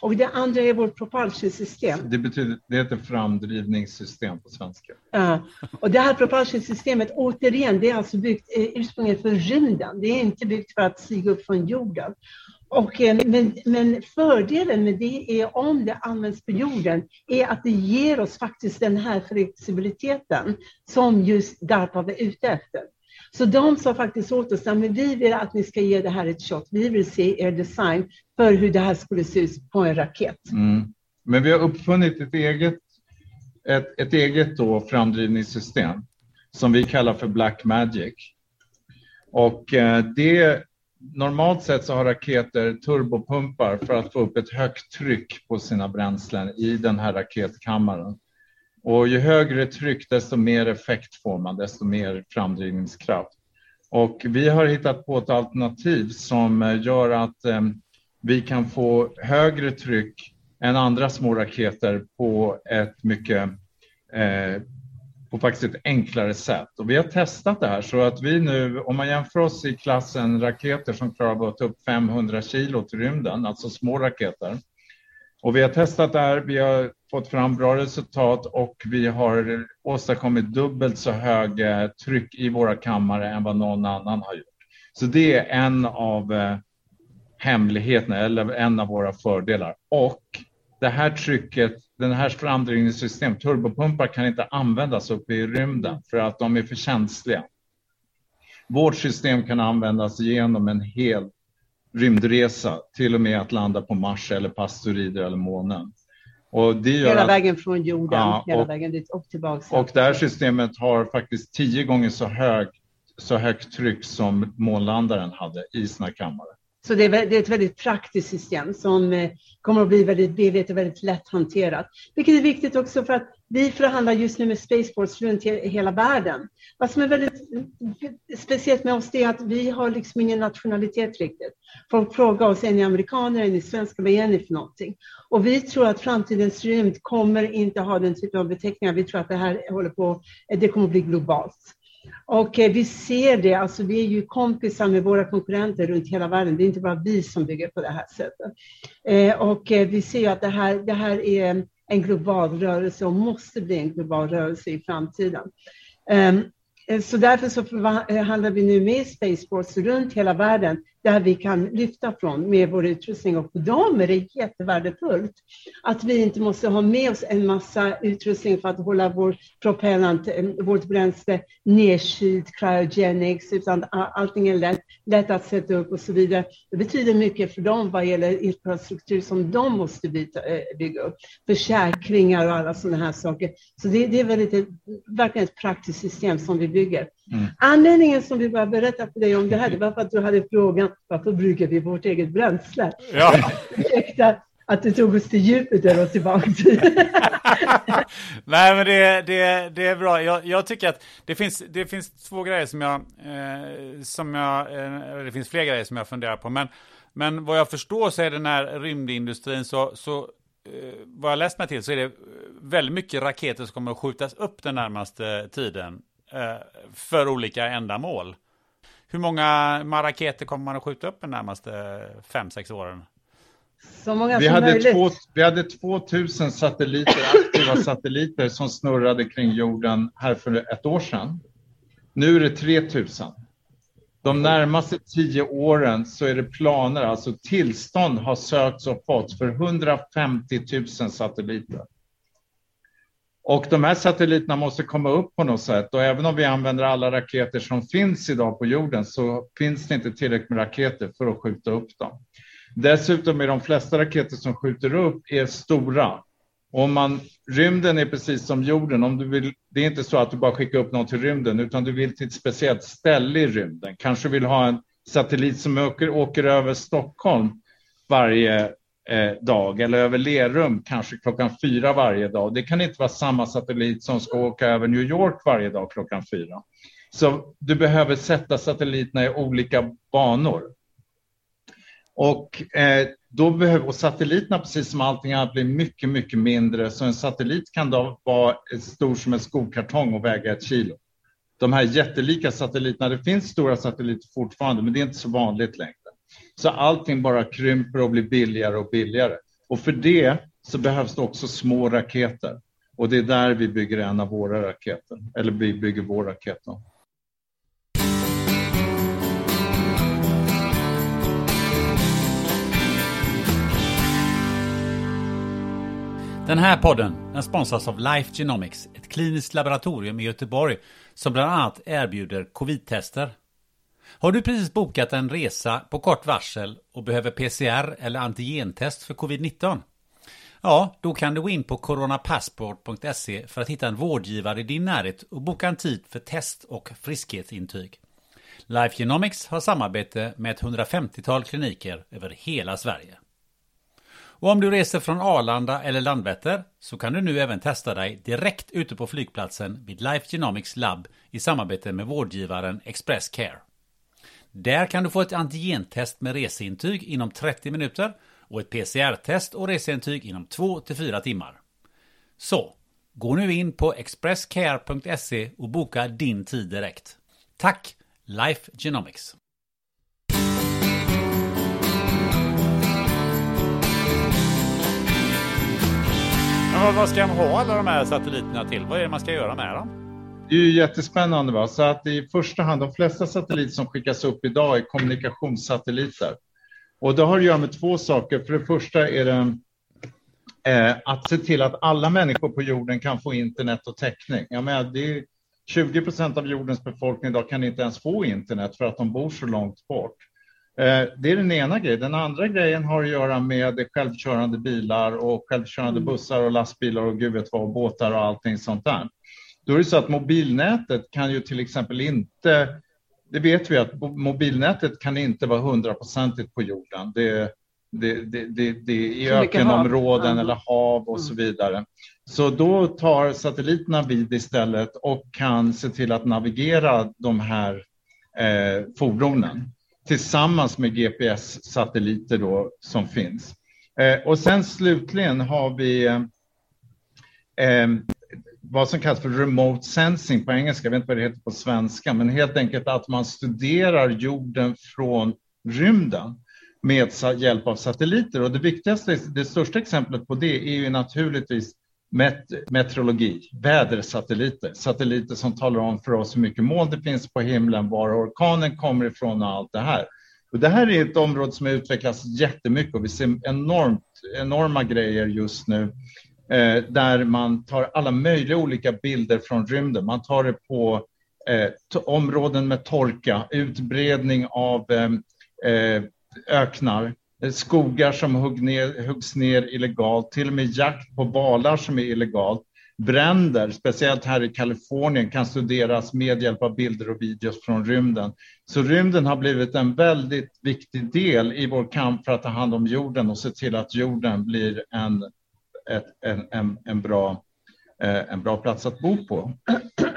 [0.00, 1.98] Och det andra är vårt propulsion-system.
[2.04, 4.92] Det betyder, det heter framdrivningssystem på svenska.
[5.10, 5.46] Ja,
[5.80, 10.00] och det här propulsion-systemet, återigen, det är alltså byggt eh, ursprungligen för rymden.
[10.00, 12.14] Det är inte byggt för att stiga upp från jorden.
[12.68, 17.62] Och, eh, men, men, fördelen med det är om det används på jorden är att
[17.62, 20.56] det ger oss faktiskt den här flexibiliteten
[20.90, 22.80] som just DARPA var ute efter.
[23.36, 26.26] Så de sa faktiskt åt oss, men vi vill att ni ska ge det här
[26.26, 26.68] ett shot.
[26.70, 30.50] Vi vill se er design för hur det här skulle se ut på en raket.
[30.52, 30.94] Mm.
[31.24, 32.78] Men vi har uppfunnit ett eget,
[33.68, 36.02] ett, ett eget då framdrivningssystem
[36.50, 38.14] som vi kallar för Black Magic.
[39.32, 40.64] Och eh, det,
[41.14, 45.88] normalt sett så har raketer turbopumpar för att få upp ett högt tryck på sina
[45.88, 48.18] bränslen i den här raketkammaren.
[48.82, 53.38] Och ju högre tryck, desto mer effekt får man, desto mer framdrivningskraft.
[53.90, 57.60] Och vi har hittat på ett alternativ som gör att eh,
[58.20, 63.50] vi kan få högre tryck än andra små raketer på ett mycket
[64.12, 64.62] eh,
[65.30, 66.78] på faktiskt ett enklare sätt.
[66.78, 69.76] Och vi har testat det här så att vi nu, om man jämför oss i
[69.76, 74.58] klassen raketer som klarar att ta upp 500 kilo till rymden, alltså små raketer.
[75.42, 79.66] Och vi har testat det här, vi har fått fram bra resultat och vi har
[79.82, 84.46] åstadkommit dubbelt så hög eh, tryck i våra kammare än vad någon annan har gjort.
[84.92, 86.56] Så det är en av eh,
[87.38, 89.74] hemligheterna eller en av våra fördelar.
[89.88, 90.22] Och
[90.80, 96.38] det här trycket, den här framdrivningssystemet, turbopumpar kan inte användas uppe i rymden för att
[96.38, 97.44] de är för känsliga.
[98.68, 101.30] Vårt system kan användas genom en hel
[101.94, 105.92] rymdresa, till och med att landa på Mars eller på asteroider eller månen.
[106.52, 109.76] Och det gör hela vägen från jorden, ja, hela vägen dit och tillbaka.
[109.76, 112.68] Och det här systemet har faktiskt tio gånger så, hög,
[113.18, 116.48] så högt tryck som månlandaren hade i sina kammare.
[116.86, 120.30] Så det är, det är, ett väldigt praktiskt system som eh, kommer att bli väldigt
[120.30, 121.86] billigt och väldigt lätthanterat.
[122.14, 126.48] Vilket är viktigt också för att vi förhandlar just nu med Spaceports runt hela världen.
[126.78, 127.32] Vad som är väldigt
[128.38, 131.52] speciellt med oss är att vi har liksom ingen nationalitet riktigt.
[131.90, 134.96] Folk frågar oss, är ni amerikaner, är ni svenskar, vad är ni för någonting?
[135.28, 138.94] Och vi tror att framtidens rymd kommer inte ha den typen av beteckningar.
[138.94, 140.22] Vi tror att det här håller på,
[140.58, 141.56] det kommer att bli globalt.
[142.26, 146.28] Och eh, vi ser det, alltså vi är ju kompisar med våra konkurrenter runt hela
[146.28, 146.56] världen.
[146.56, 148.52] Det är inte bara vi som bygger på det här sättet.
[149.08, 153.12] Eh, och eh, vi ser att det här, det här är en global rörelse och
[153.12, 155.50] måste bli en global rörelse i framtiden.
[156.10, 156.42] Ehm,
[157.02, 161.64] så därför så förhandlar eh, vi nu med Spaceports runt hela världen där vi kan
[161.64, 165.32] lyfta från med vår utrustning och för dem är det jättevärdefullt
[165.82, 170.28] att vi inte måste ha med oss en massa utrustning för att hålla vår propellant,
[170.28, 176.12] eh, vårt bränsle nedkylt, cryogenics, utan allting är lätt, lätt att sätta upp och så
[176.12, 176.44] vidare.
[176.70, 181.16] Det betyder mycket för dem vad gäller infrastruktur som de måste byta, eh, bygga upp,
[181.46, 183.50] försäkringar och alla sådana här saker.
[183.82, 184.68] Så det, det är väldigt,
[185.16, 187.08] verkligen ett praktiskt system som vi bygger.
[187.32, 187.46] Mm.
[187.58, 190.20] Anledningen som vi bara berätta för dig om det här, det var för att du
[190.20, 192.92] hade frågan varför brukar vi vårt eget bränsle?
[193.12, 193.34] Ja.
[194.66, 196.50] att du tog oss till Jupiter och tillbaka.
[198.44, 200.22] Nej, men det, det, det är bra.
[200.22, 204.60] Jag, jag, tycker att det finns, det finns två grejer som jag, eh, som jag,
[204.60, 206.68] eh, det finns fler grejer som jag funderar på, men,
[207.12, 210.18] men vad jag förstår så är den här rymdindustrin så, så
[210.64, 212.10] eh, vad jag läst mig till så är det
[212.62, 216.02] väldigt mycket raketer som kommer att skjutas upp den närmaste tiden
[216.94, 218.36] för olika ändamål.
[219.08, 223.04] Hur många raketer kommer man att skjuta upp de närmaste fem sex åren?
[224.04, 224.92] Så många vi, som hade möjligt.
[224.92, 231.00] två, vi hade 2000 satelliter, aktiva satelliter som snurrade kring jorden här för ett år
[231.00, 231.40] sedan.
[232.12, 233.26] Nu är det 3000.
[234.22, 239.48] De närmaste tio åren så är det planer, alltså tillstånd har sökts och fått för
[239.48, 241.80] 150 000 satelliter.
[243.44, 246.84] Och de här satelliterna måste komma upp på något sätt och även om vi använder
[246.84, 251.26] alla raketer som finns idag på jorden så finns det inte tillräckligt med raketer för
[251.26, 252.24] att skjuta upp dem.
[252.74, 256.20] Dessutom är de flesta raketer som skjuter upp är stora.
[256.72, 257.20] Om man,
[257.52, 259.02] rymden är precis som jorden.
[259.02, 261.60] Om du vill, det är inte så att du bara skickar upp något till rymden
[261.60, 263.96] utan du vill till ett speciellt ställe i rymden.
[263.98, 267.50] Kanske vill ha en satellit som åker, åker över Stockholm
[268.08, 268.70] varje
[269.10, 272.54] eh, dag eller över Lerum kanske klockan fyra varje dag.
[272.54, 276.22] Det kan inte vara samma satellit som ska åka över New York varje dag klockan
[276.30, 276.62] fyra.
[277.10, 280.62] Så du behöver sätta satelliterna i olika banor.
[282.14, 286.90] Och, eh, då behöver, och satelliterna, precis som allting annat, blir mycket, mycket mindre.
[286.90, 290.96] Så en satellit kan då vara stor som en skokartong och väga ett kilo.
[291.60, 295.78] De här jättelika satelliterna, det finns stora satelliter fortfarande, men det är inte så vanligt
[295.78, 295.94] längre.
[296.54, 299.36] Så allting bara krymper och blir billigare och billigare.
[299.68, 302.60] Och för det så behövs det också små raketer.
[302.96, 306.58] Och det är där vi bygger en av våra raketer, eller vi bygger vår raket.
[306.64, 306.82] Då.
[316.46, 320.76] Den här podden den sponsras av Life Genomics, ett kliniskt laboratorium i Göteborg
[321.14, 323.30] som bland annat erbjuder covid-tester.
[324.18, 329.14] Har du precis bokat en resa på kort varsel och behöver PCR eller antigentest för
[329.14, 329.80] covid-19?
[330.60, 334.84] Ja, då kan du gå in på coronapassport.se för att hitta en vårdgivare i din
[334.84, 338.00] närhet och boka en tid för test och friskhetsintyg.
[338.66, 343.18] Life Genomics har samarbete med ett 150-tal kliniker över hela Sverige.
[344.42, 348.22] Och om du reser från Arlanda eller Landvetter så kan du nu även testa dig
[348.24, 353.58] direkt ute på flygplatsen vid Life Genomics Lab i samarbete med vårdgivaren Express Care.
[354.52, 358.16] Där kan du få ett antigentest med reseintyg inom 30 minuter
[358.48, 361.60] och ett PCR-test och reseintyg inom 2-4 timmar.
[362.36, 362.74] Så,
[363.12, 367.16] gå nu in på expresscare.se och boka din tid direkt.
[367.56, 369.36] Tack, Life Genomics!
[376.72, 378.84] Men vad ska man ha alla de här satelliterna till?
[378.84, 380.01] Vad är det man ska göra med dem?
[380.52, 381.52] Det är ju jättespännande.
[381.52, 381.68] Va?
[381.68, 386.34] Så att i första hand, de flesta satelliter som skickas upp idag är kommunikationssatelliter.
[387.00, 388.38] Och det har att göra med två saker.
[388.38, 389.58] För det första är det
[390.70, 394.46] eh, att se till att alla människor på jorden kan få internet och täckning.
[394.50, 395.24] Jag menar, det är
[395.66, 399.30] 20 procent av jordens befolkning idag kan inte ens få internet för att de bor
[399.30, 400.16] så långt bort.
[400.78, 402.00] Eh, det är den ena grejen.
[402.00, 406.04] Den andra grejen har att göra med självkörande bilar och självkörande mm.
[406.04, 409.08] bussar och lastbilar och gud vet vad, båtar och allting sånt där.
[409.66, 412.68] Då är det så att mobilnätet kan ju till exempel inte,
[413.30, 417.12] det vet vi att mobilnätet kan inte vara hundraprocentigt på jorden.
[417.14, 417.54] Det,
[417.92, 420.38] det, det, det, det är ökenområden hav.
[420.38, 421.44] eller hav och så mm.
[421.44, 421.84] vidare.
[422.24, 427.74] Så då tar satelliterna vid istället och kan se till att navigera de här
[428.38, 429.72] eh, fordonen
[430.06, 433.54] tillsammans med GPS-satelliter då som finns.
[434.00, 436.06] Eh, och sen slutligen har vi
[437.56, 437.88] eh,
[438.72, 441.50] vad som kallas för remote sensing på engelska, jag vet inte vad det heter på
[441.50, 445.34] svenska, men helt enkelt att man studerar jorden från
[445.68, 446.34] rymden
[446.82, 448.42] med hjälp av satelliter.
[448.42, 451.72] Och det viktigaste, det största exemplet på det är ju naturligtvis
[452.10, 457.40] met meteorologi, vädersatelliter, satelliter som talar om för oss hur mycket moln det finns på
[457.40, 460.06] himlen, var orkanen kommer ifrån och allt det här.
[460.52, 464.04] Och det här är ett område som har utvecklats jättemycket och vi ser enormt,
[464.40, 465.92] enorma grejer just nu
[466.52, 470.04] eh, där man tar alla möjliga olika bilder från rymden.
[470.04, 471.06] Man tar det på
[471.48, 471.70] eh,
[472.04, 475.10] områden med torka, utbredning av eh,
[475.72, 476.02] eh
[476.48, 481.76] öknar, eh, skogar som hugg ner, huggs ner illegalt, till och med jakt på valar
[481.76, 482.62] som är illegalt.
[482.98, 488.32] Bränder, speciellt här i Kalifornien, kan studeras med hjälp av bilder och videos från rymden.
[488.70, 492.74] Så rymden har blivit en väldigt viktig del i vår kamp för att ta hand
[492.74, 495.24] om jorden och se till att jorden blir en,
[495.90, 497.44] ett, en, en, en, bra,
[498.02, 499.52] eh, en bra plats att bo på.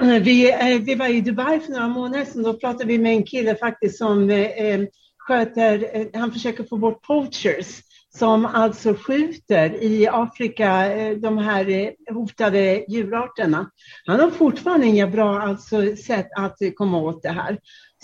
[0.00, 2.42] Vi, eh, vi var i Dubai för några månader sedan.
[2.42, 4.80] Då pratade vi med en kille faktiskt som eh,
[5.18, 7.82] sköter, han försöker få bort poachers
[8.18, 13.70] som alltså skjuter i Afrika de här hotade djurarterna.
[14.06, 17.58] Han har fortfarande inga bra alltså, sätt att komma åt det här.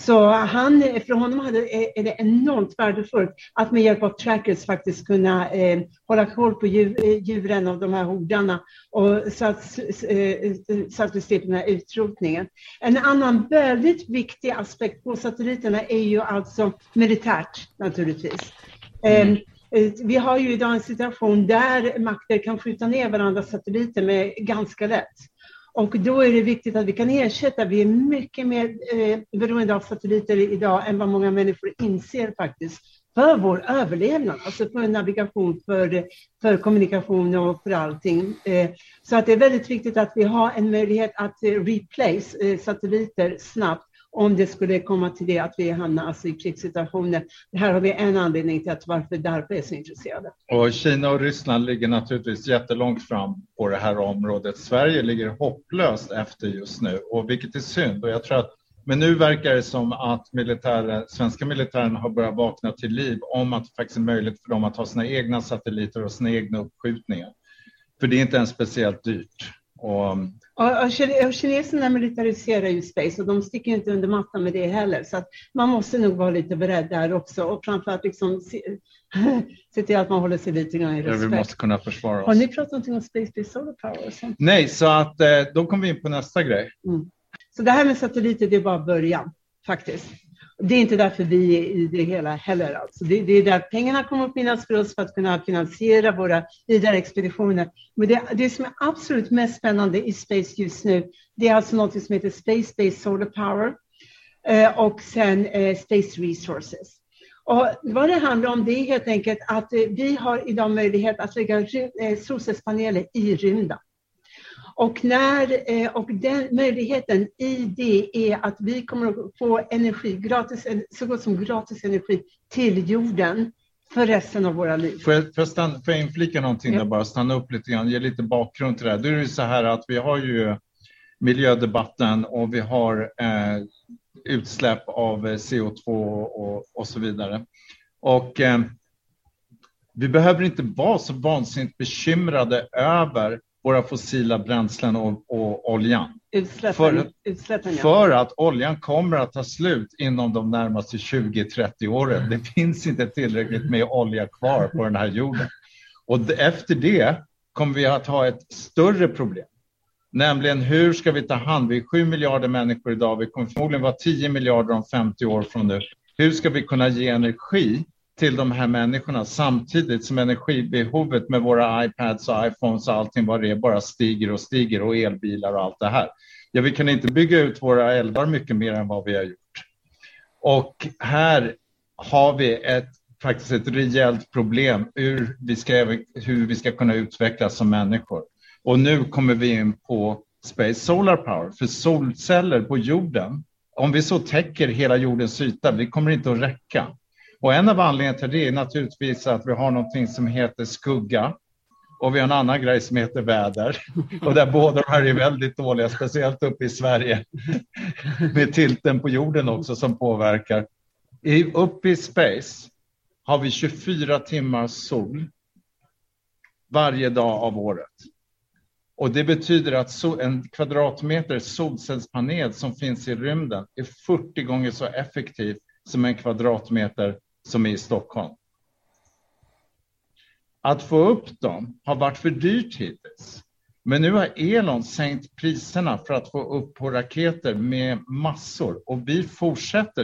[0.05, 5.49] Så han, för honom är det enormt värdefullt att med hjälp av trackers faktiskt kunna
[5.49, 8.59] eh, hålla koll på djur, eh, djuren och de här hordarna
[8.91, 10.51] och så, att, eh,
[10.91, 12.47] så att vi slipper den här utrotningen.
[12.79, 18.53] En annan väldigt viktig aspekt på satelliterna är ju alltså militärt naturligtvis.
[19.03, 19.37] Mm.
[19.75, 24.33] Eh, vi har ju idag en situation där makter kan skjuta ner varandras satelliter med
[24.37, 25.32] ganska lätt.
[25.73, 29.75] Och då är det viktigt att vi kan ersätta, vi är mycket mer eh, beroende
[29.75, 32.81] av satelliter idag än vad många människor inser faktiskt,
[33.15, 36.05] för vår överlevnad, alltså för navigation, för,
[36.41, 38.35] för kommunikation och för allting.
[38.45, 38.69] Eh,
[39.01, 42.59] så att det är väldigt viktigt att vi har en möjlighet att eh, replace eh,
[42.59, 47.25] satelliter snabbt om det skulle komma till det att vi hamnar alltså i krigssituationer.
[47.57, 50.31] Här har vi en anledning till att varför DARPA är så intresserade.
[50.51, 54.57] Och Kina och Ryssland ligger naturligtvis jättelångt fram på det här området.
[54.57, 58.03] Sverige ligger hopplöst efter just nu, och vilket är synd.
[58.03, 58.51] Och jag tror att,
[58.85, 63.53] men nu verkar det som att militären, svenska militären har börjat vakna till liv om
[63.53, 66.59] att det faktiskt är möjligt för dem att ha sina egna satelliter och sina egna
[66.59, 67.29] uppskjutningar.
[67.99, 69.53] För det är inte ens speciellt dyrt.
[69.83, 70.17] Och
[70.55, 70.83] och,
[71.25, 75.03] och kineserna militariserar ju space och de sticker inte under mattan med det heller.
[75.03, 78.61] Så man måste nog vara lite beredd där också och framförallt liksom se,
[79.75, 81.21] se till att man håller sig lite grann i respekt.
[81.21, 82.27] Ja, vi måste kunna försvara oss.
[82.27, 84.09] Har ni pratat någonting om space-based solar power?
[84.11, 84.35] Sånt?
[84.39, 86.71] Nej, så att eh, då kommer vi in på nästa grej.
[86.87, 87.05] Mm.
[87.55, 89.31] Så det här med satelliter, det är bara början
[89.65, 90.05] faktiskt.
[90.67, 92.73] Det är inte därför vi är i det hela heller.
[92.73, 93.05] Alltså.
[93.05, 96.43] Det, det är där pengarna kommer att finnas för oss för att kunna finansiera våra
[96.67, 97.69] vidare expeditioner.
[97.95, 101.75] Men det, det som är absolut mest spännande i Space just nu, det är alltså
[101.75, 103.73] något som heter Space Based Solar Power
[104.47, 106.97] eh, och sen eh, Space Resources.
[107.43, 111.19] Och vad det handlar om det är helt enkelt att eh, vi har idag möjlighet
[111.19, 113.77] att lägga eh, solcellspaneler i rymden.
[114.75, 120.17] Och, när, eh, och den möjligheten i det är att vi kommer att få energi,
[120.17, 123.51] gratis, så gott som gratis energi till jorden
[123.93, 124.99] för resten av våra liv.
[125.03, 126.79] Får jag, får jag, stanna, får jag inflika någonting ja.
[126.79, 128.99] där bara, stanna upp lite grann, ge lite bakgrund till det här.
[128.99, 130.55] Då är det så här att vi har ju
[131.19, 133.63] miljödebatten och vi har eh,
[134.25, 135.87] utsläpp av CO2
[136.23, 137.45] och, och så vidare.
[137.99, 138.61] Och eh,
[139.93, 146.19] vi behöver inte vara så vansinnigt bekymrade över våra fossila bränslen och, och oljan.
[146.31, 147.81] Utsläppen, för, utsläppen, ja.
[147.81, 152.29] för att oljan kommer att ta slut inom de närmaste 20-30 åren.
[152.29, 155.47] Det finns inte tillräckligt med olja kvar på den här jorden.
[156.05, 157.15] Och efter det
[157.53, 159.45] kommer vi att ha ett större problem.
[160.11, 163.81] Nämligen hur ska vi ta hand, vi är 7 miljarder människor idag, vi kommer förmodligen
[163.81, 165.81] vara 10 miljarder om 50 år från nu.
[166.17, 167.85] Hur ska vi kunna ge energi
[168.19, 173.41] till de här människorna samtidigt som energibehovet med våra iPads och iPhones och allting vad
[173.41, 176.09] det är bara stiger och stiger och elbilar och allt det här.
[176.51, 179.37] Ja, vi kan inte bygga ut våra älvar mycket mer än vad vi har gjort.
[180.41, 181.55] Och här
[181.95, 182.89] har vi ett,
[183.21, 185.73] faktiskt ett rejält problem hur vi, ska,
[186.13, 188.23] hur vi ska kunna utvecklas som människor.
[188.63, 193.43] Och nu kommer vi in på Space Solar Power, för solceller på jorden,
[193.75, 196.87] om vi så täcker hela jordens yta, det kommer inte att räcka.
[197.43, 201.35] Och en av anledningarna till det är naturligtvis att vi har någonting som heter skugga
[201.99, 203.77] och vi har en annan grej som heter väder.
[204.21, 207.25] Och där båda de här är väldigt dåliga, speciellt uppe i Sverige.
[208.33, 210.67] Med tilten på jorden också som påverkar.
[211.21, 212.69] I, uppe i space
[213.23, 215.29] har vi 24 timmar sol
[216.67, 217.87] varje dag av året.
[218.95, 224.85] Och det betyder att en kvadratmeter solcellspanel som finns i rymden är 40 gånger så
[224.85, 225.57] effektiv
[225.89, 227.17] som en kvadratmeter
[227.47, 228.33] som är i Stockholm.
[230.61, 233.43] Att få upp dem har varit för dyrt hittills.
[233.85, 239.09] Men nu har Elon sänkt priserna för att få upp på raketer med massor och
[239.09, 240.03] vi fortsätter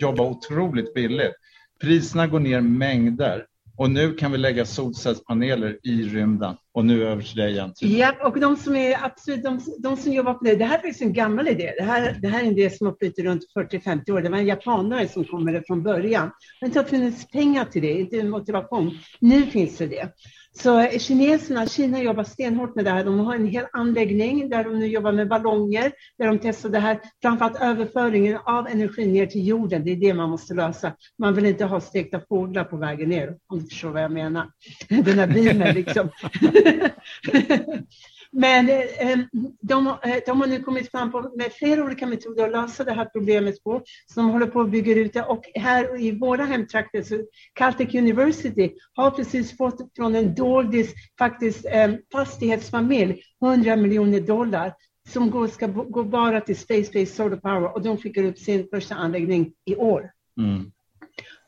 [0.00, 1.34] jobba otroligt billigt.
[1.80, 3.46] priserna går ner mängder
[3.78, 6.56] och nu kan vi lägga solcellspaneler i rymden.
[6.72, 7.72] Och nu över till dig igen.
[7.80, 10.82] Ja, och de som är absolut, de, de, som jobbar på det, det här är
[10.82, 11.72] faktiskt en gammal idé.
[11.78, 14.20] Det här, det här är en idé som har flyttat runt 40-50 år.
[14.20, 16.30] Det var en japanare som kom med det från början.
[16.60, 18.98] Men det har funnits pengar till det, inte motivation.
[19.20, 20.08] Nu finns det det.
[20.62, 23.04] Så kineserna, Kina jobbar stenhårt med det här.
[23.04, 26.78] De har en hel anläggning där de nu jobbar med ballonger, där de testar det
[26.78, 29.84] här, framförallt överföringen av energi ner till jorden.
[29.84, 30.92] Det är det man måste lösa.
[31.18, 34.50] Man vill inte ha stekta fåglar på vägen ner, om du förstår vad jag menar.
[34.88, 36.10] Den här bilen liksom.
[38.32, 39.18] Men eh, eh
[39.60, 42.92] de, eh, de, har nu kommit fram på, med flera olika metoder att lösa det
[42.92, 43.82] här problemet på.
[44.06, 45.22] Så de håller på att bygga ut det.
[45.22, 47.14] Och här i våra hemtrakter, så
[47.52, 54.74] Caltech University har precis fått från en doldis faktiskt eh, fastighetsfamilj 100 miljoner dollar
[55.08, 58.68] som går, ska gå bara till Space Space Solar Power och de skickar upp sin
[58.72, 60.10] första anläggning i år.
[60.38, 60.72] Mm.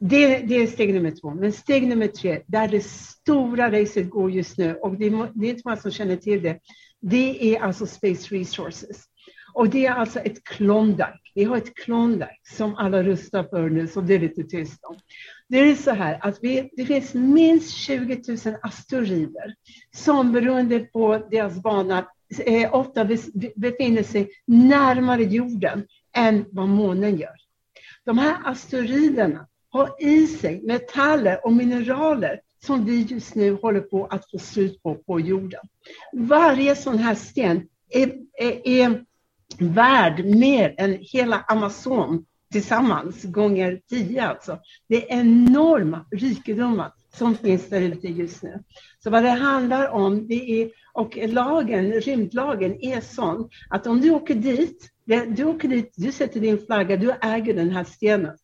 [0.02, 1.34] Det, det, är steg nummer två.
[1.34, 5.50] Men steg nummer tre, där det stora racet går just nu, och det, det är
[5.50, 6.58] inte många som känner till det,
[7.00, 9.04] det är alltså Space Resources.
[9.52, 11.18] Och det är alltså ett Klondike.
[11.34, 14.96] Vi har ett Klondike som alla rustar för nu, som det är lite tyst om.
[15.48, 19.54] Det är så här att vi, det finns minst 20 000 asteroider
[19.96, 22.06] som beroende på deras bana
[22.46, 23.04] eh, ofta
[23.56, 25.86] befinner sig närmare jorden
[26.16, 27.36] än vad månen gör.
[28.04, 34.06] De här asteroiderna har i sig metaller och mineraler som vi just nu håller på
[34.06, 35.60] att få slut på på jorden.
[36.12, 39.04] Varje sån här sten är, är, är
[39.58, 44.58] värd mer än hela Amazon tillsammans, gånger tio alltså.
[44.88, 48.62] Det är enorma rikedomar som finns där ute just nu.
[49.02, 54.10] Så vad det handlar om, det är, och lagen, rymdlagen är sån att om du
[54.10, 54.90] åker dit,
[55.28, 58.36] du åker dit, du sätter din flagga, du äger den här stenen.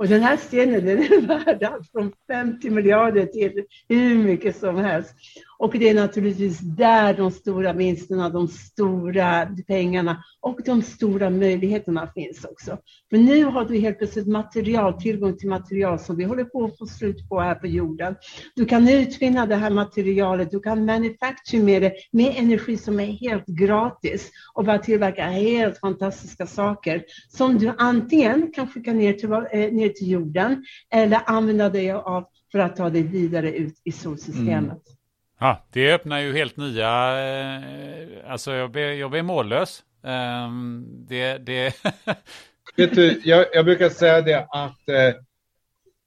[0.00, 4.76] Och den här stenen den är värd allt från 50 miljarder till hur mycket som
[4.76, 5.14] helst.
[5.60, 12.10] Och det är naturligtvis där de stora vinsterna, de stora pengarna och de stora möjligheterna
[12.14, 12.78] finns också.
[13.10, 16.78] Men nu har du helt plötsligt material, tillgång till material som vi håller på att
[16.78, 18.14] få slut på här på jorden.
[18.54, 23.06] Du kan utvinna det här materialet, du kan manufacture med det med energi som är
[23.06, 29.32] helt gratis och bara tillverka helt fantastiska saker som du antingen kan skicka ner till,
[29.32, 33.92] eh, ner till jorden eller använda dig av för att ta dig vidare ut i
[33.92, 34.86] solsystemet.
[34.86, 34.99] Mm.
[35.40, 36.88] Ja, det öppnar ju helt nya,
[37.20, 37.62] eh,
[38.26, 39.82] alltså jag blir, jag blir mållös.
[40.02, 41.74] Um, det, det...
[42.76, 45.14] Vet du, jag, jag, brukar säga det att eh,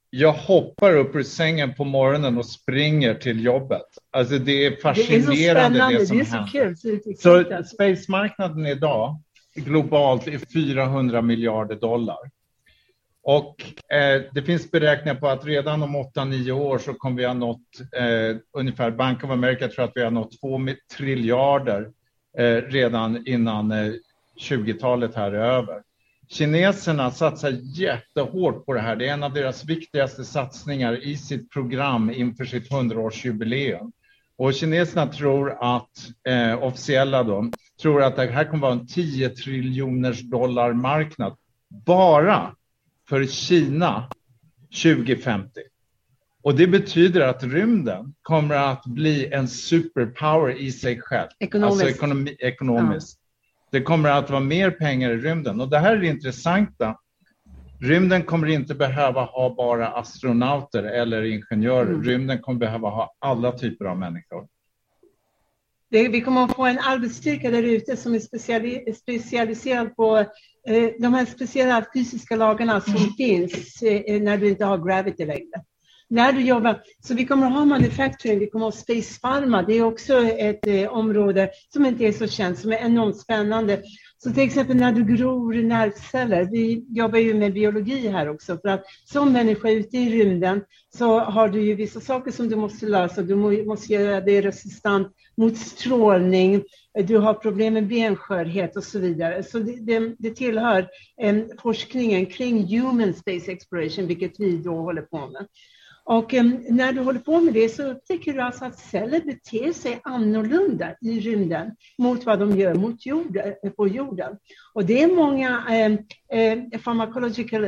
[0.09, 3.85] jag hoppar upp ur sängen på morgonen och springer till jobbet.
[4.11, 6.51] Alltså det är fascinerande det, är det som det är så händer.
[6.51, 9.21] Kul, så, så spacemarknaden idag
[9.55, 12.17] globalt är 400 miljarder dollar.
[13.23, 13.63] Och
[13.93, 17.59] eh, det finns beräkningar på att redan om 8-9 år så kommer vi ha nått
[17.97, 20.59] eh, ungefär, Bank of America tror att vi har nått 2
[20.97, 21.89] triljarder
[22.37, 23.93] eh, redan innan eh,
[24.49, 25.81] 20-talet här är över.
[26.29, 28.95] Kineserna satsar jättehårt på det här.
[28.95, 33.91] Det är en av deras viktigaste satsningar i sitt program inför sitt 100-årsjubileum.
[34.37, 35.91] Och kineserna tror att,
[36.27, 37.51] eh, officiella då,
[37.81, 41.35] tror att det här kommer vara en 10 triljoners dollar marknad
[41.85, 42.55] bara
[43.09, 44.09] för Kina
[44.83, 45.61] 2050.
[46.43, 51.29] Och det betyder att rymden kommer att bli en superpower i sig själv.
[51.39, 51.81] Ekonomiskt.
[51.83, 53.19] Alltså ekonomi, ekonomiskt.
[53.19, 53.23] Ja.
[53.71, 55.61] Det kommer att vara mer pengar i rymden.
[55.61, 56.97] Och det här är det intressanta.
[57.79, 61.89] Rymden kommer inte behöva ha bara astronauter eller ingenjörer.
[61.89, 62.03] Mm.
[62.03, 64.47] Rymden kommer behöva ha alla typer av människor.
[65.93, 70.17] Det, vi kommer att få en arbetsstyrka där ute som är speciali specialiserad på
[70.67, 73.13] eh, de här speciella fysiska lagarna som mm.
[73.13, 75.63] finns eh, när du inte har gravity längre.
[76.09, 79.61] När du jobbar, så vi kommer att ha manufacturing, vi kommer att ha space pharma,
[79.61, 83.81] det är också ett eh, område som inte är så känt, som är enormt spännande.
[84.17, 88.69] Så till exempel när du gror nervceller, vi jobbar ju med biologi här också, för
[88.69, 90.61] att som människa ute i rymden
[90.97, 93.21] så har du ju vissa saker som du måste lösa.
[93.21, 93.35] Du
[93.65, 95.07] måste göra dig resistent
[95.37, 96.63] mot strålning,
[96.93, 99.43] du har problem med benskörhet och så vidare.
[99.43, 100.87] Så det, det, det tillhör
[101.21, 105.47] eh, forskningen kring human space exploration, vilket vi då håller på med.
[106.05, 109.73] Och eh, när du håller på med det så upptäcker du alltså att celler beter
[109.73, 114.37] sig annorlunda i rymden mot vad de gör mot jorden, eh, på jorden.
[114.73, 117.65] Och det är många eh, um, pharmacological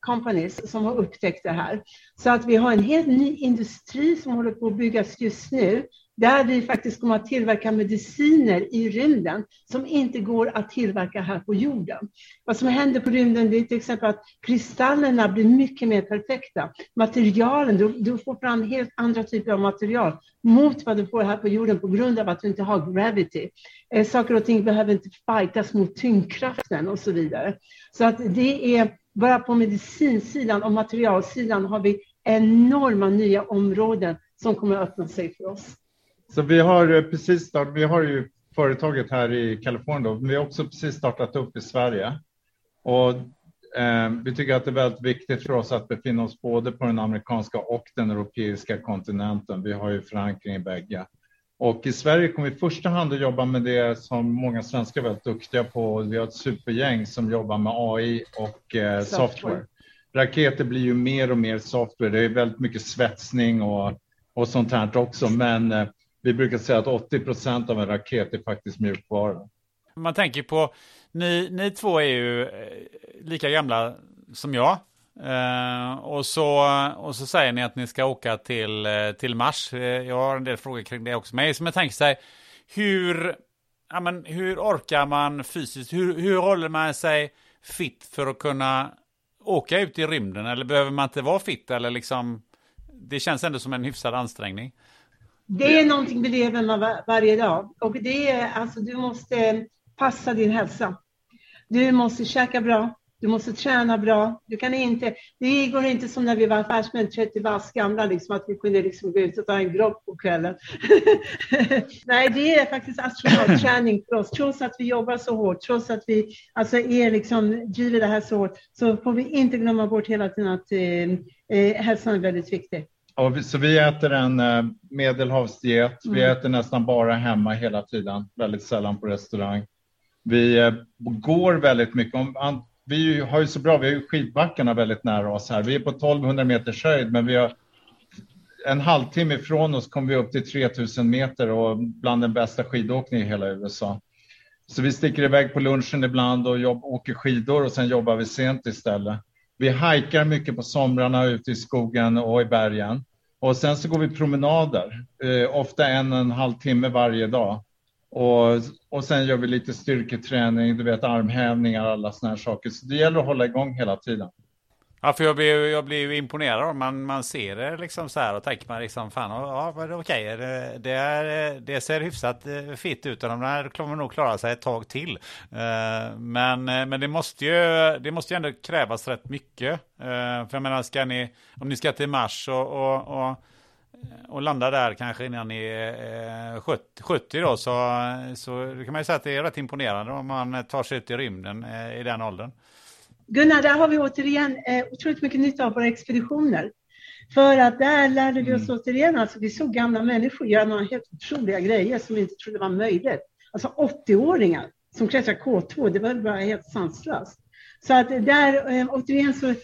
[0.00, 1.82] companies som har upptäckt det här.
[2.14, 5.86] Så att vi har en helt ny industri som håller på att byggas just nu
[6.22, 11.38] där vi faktiskt kommer att tillverka mediciner i rymden som inte går att tillverka här
[11.40, 12.08] på jorden.
[12.44, 16.72] Vad som händer på rymden det är till exempel att kristallerna blir mycket mer perfekta.
[16.96, 21.36] Materialen, du, du får fram helt andra typer av material mot vad du får här
[21.36, 23.50] på jorden på grund av att du inte har gravity.
[23.94, 27.56] Eh, saker och ting behöver inte fightas mot tyngdkraften och så vidare.
[27.92, 34.54] Så att det är bara på medicinsidan och materialsidan har vi enorma nya områden som
[34.54, 35.76] kommer att öppna sig för oss.
[36.34, 40.28] Så vi har eh, precis startat, vi har ju företaget här i Kalifornien, då, men
[40.28, 42.18] vi har också precis startat upp i Sverige.
[42.82, 43.10] Och
[43.80, 46.84] eh, vi tycker att det är väldigt viktigt för oss att befinna oss både på
[46.84, 49.62] den amerikanska och den europeiska kontinenten.
[49.62, 51.06] Vi har ju förankring i bägge.
[51.58, 55.00] Och i Sverige kommer vi i första hand att jobba med det som många svenskar
[55.00, 56.02] är väldigt duktiga på.
[56.02, 59.28] Vi har ett supergäng som jobbar med AI och eh, software.
[59.28, 59.66] software.
[60.14, 62.10] Raketer blir ju mer och mer software.
[62.10, 63.92] Det är väldigt mycket svetsning och,
[64.34, 65.28] och sånt här också.
[65.28, 65.88] Men eh,
[66.22, 69.48] vi brukar säga att 80 procent av en raket är faktiskt mjukvara.
[69.96, 70.74] Man tänker på,
[71.12, 72.50] ni, ni två är ju eh,
[73.20, 73.94] lika gamla
[74.32, 74.78] som jag.
[75.20, 76.66] Uh, och, så,
[76.96, 79.72] och så säger ni att ni ska åka till, uh, till Mars.
[79.72, 81.36] Uh, jag har en del frågor kring det också.
[81.36, 82.16] Men som jag tänker sig,
[82.74, 83.36] hur,
[83.90, 85.92] ja, men, hur orkar man fysiskt?
[85.92, 88.94] Hur, hur håller man sig fit för att kunna
[89.44, 90.46] åka ut i rymden?
[90.46, 91.70] Eller behöver man inte vara fit?
[91.70, 92.42] Eller liksom,
[92.92, 94.72] det känns ändå som en hyfsad ansträngning.
[95.58, 97.74] Det är någonting vi lever med var, varje dag.
[97.80, 100.96] Och det är, alltså, du måste passa din hälsa.
[101.68, 102.94] Du måste käka bra.
[103.20, 104.42] Du måste träna bra.
[104.46, 108.36] Du kan inte, det går inte som när vi var affärsmän, 30 vass gamla, liksom,
[108.36, 110.54] att vi kunde liksom gå ut och ta en grogg på kvällen.
[112.06, 114.30] Nej, det är faktiskt astronautträning för oss.
[114.30, 118.20] Trots att vi jobbar så hårt, trots att vi alltså, är liksom, driver det här
[118.20, 122.18] så hårt, så får vi inte glömma bort hela tiden att eh, eh, hälsan är
[122.18, 122.86] väldigt viktig.
[123.14, 126.04] Och så vi äter en eh, medelhavsdiet.
[126.04, 126.14] Mm.
[126.14, 129.66] Vi äter nästan bara hemma hela tiden, väldigt sällan på restaurang.
[130.24, 132.14] Vi eh, går väldigt mycket.
[132.14, 135.62] Om, vi har ju så bra, vi har ju skidbackarna väldigt nära oss här.
[135.62, 137.52] Vi är på 1200 meters höjd, men vi har
[138.66, 143.26] en halvtimme ifrån oss kommer vi upp till 3000 meter och bland den bästa skidåkningen
[143.26, 144.00] i hela USA.
[144.66, 148.24] Så vi sticker iväg på lunchen ibland och jobb, åker skidor och sen jobbar vi
[148.24, 149.20] sent istället.
[149.58, 153.04] Vi hajkar mycket på somrarna ute i skogen och i bergen.
[153.40, 157.64] Och sen så går vi promenader, eh, ofta en och en halv timme varje dag.
[158.10, 158.48] Och,
[158.88, 162.70] och sen gör vi lite styrketräning, du vet armhävningar, alla såna här saker.
[162.70, 164.28] Så det gäller att hålla igång hela tiden.
[165.04, 168.20] Ja, för jag blir, jag blir ju imponerad om man, man ser det liksom så
[168.20, 172.46] här och tänker man liksom fan, ja, okej, okay, det, det, är, det ser hyfsat
[172.46, 175.18] eh, fitt ut och de där kommer nog klara sig ett tag till.
[175.50, 177.52] Eh, men, eh, men det måste ju,
[177.98, 179.80] det måste ju ändå krävas rätt mycket.
[179.98, 183.44] För jag menar, ska ni, om ni ska till Mars och, och, och
[184.28, 187.70] och landa där kanske innan ni är 70, 70 då så,
[188.34, 188.50] så
[188.84, 191.16] kan man ju säga att det är rätt imponerande om man tar sig ut i
[191.16, 191.64] rymden
[191.98, 192.52] i den åldern.
[193.34, 196.72] Gunnar, där har vi återigen eh, otroligt mycket nytta av våra expeditioner.
[197.34, 198.80] För att där lärde vi oss mm.
[198.80, 202.58] återigen, alltså vi såg gamla människor göra några helt otroliga grejer som vi inte trodde
[202.58, 203.20] var möjligt.
[203.52, 203.74] Alltså
[204.08, 204.66] 80-åringar
[204.96, 207.40] som klättrar K2, det var bara helt sanslöst.
[207.86, 209.54] Så att där, eh, återigen så,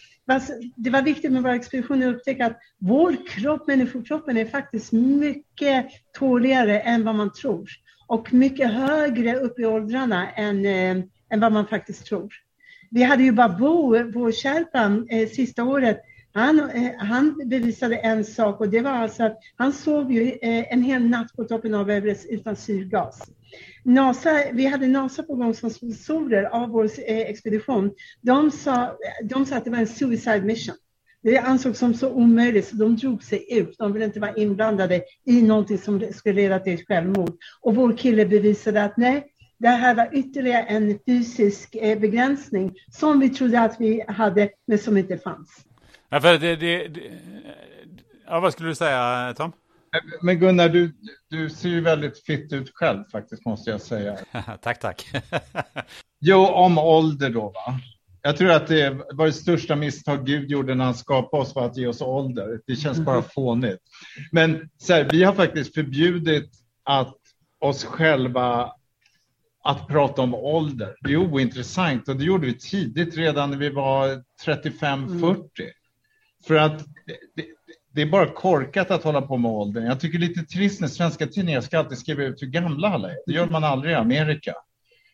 [0.76, 5.86] det var viktigt med våra expeditioner att upptäcka att vår kropp, människokroppen, är faktiskt mycket
[6.18, 7.68] tåligare än vad man tror.
[8.06, 12.32] Och mycket högre upp i åldrarna än, eh, än vad man faktiskt tror.
[12.90, 16.00] Vi hade ju Babu, vår Sherpan, eh, sista året.
[16.32, 20.72] Han, eh, han bevisade en sak och det var alltså att han sov ju eh,
[20.72, 23.22] en hel natt på toppen av Everest utan syrgas.
[23.82, 27.90] NASA, vi hade NASA på gång som sponsorer av vår eh, expedition.
[28.20, 30.74] De sa, de sa att det var en suicide mission.
[31.22, 33.78] Det ansågs som så omöjligt så de drog sig ut.
[33.78, 37.36] De ville inte vara inblandade i någonting som skulle leda till självmord.
[37.60, 39.26] Och vår kille bevisade att nej,
[39.58, 44.78] det här var ytterligare en fysisk eh, begränsning som vi trodde att vi hade, men
[44.78, 45.64] som inte fanns.
[46.08, 47.00] Ja, för det, det, det,
[48.26, 49.52] ja, vad skulle du säga, Tom?
[50.22, 50.92] Men Gunnar, du,
[51.30, 54.16] du ser ju väldigt fitt ut själv faktiskt, måste jag säga.
[54.62, 55.06] tack, tack.
[56.20, 57.80] jo, om ålder då, va?
[58.22, 61.66] Jag tror att det var det största misstag Gud gjorde när han skapade oss för
[61.66, 62.60] att ge oss ålder.
[62.66, 63.78] Det känns bara fånigt.
[64.32, 66.50] Men så här, vi har faktiskt förbjudit
[66.84, 67.16] att
[67.60, 68.72] oss själva
[69.64, 70.96] att prata om ålder.
[71.00, 74.94] Det är ointressant och det gjorde vi tidigt, redan när vi var 35-40.
[74.94, 75.36] Mm.
[76.46, 76.78] För att
[77.34, 77.44] det,
[77.94, 79.84] det, är bara korkat att hålla på med åldern.
[79.84, 82.88] Jag tycker det är lite trist när svenska tidningar ska alltid skriva ut hur gamla
[82.88, 83.16] alla är.
[83.26, 84.54] Det gör man aldrig i Amerika.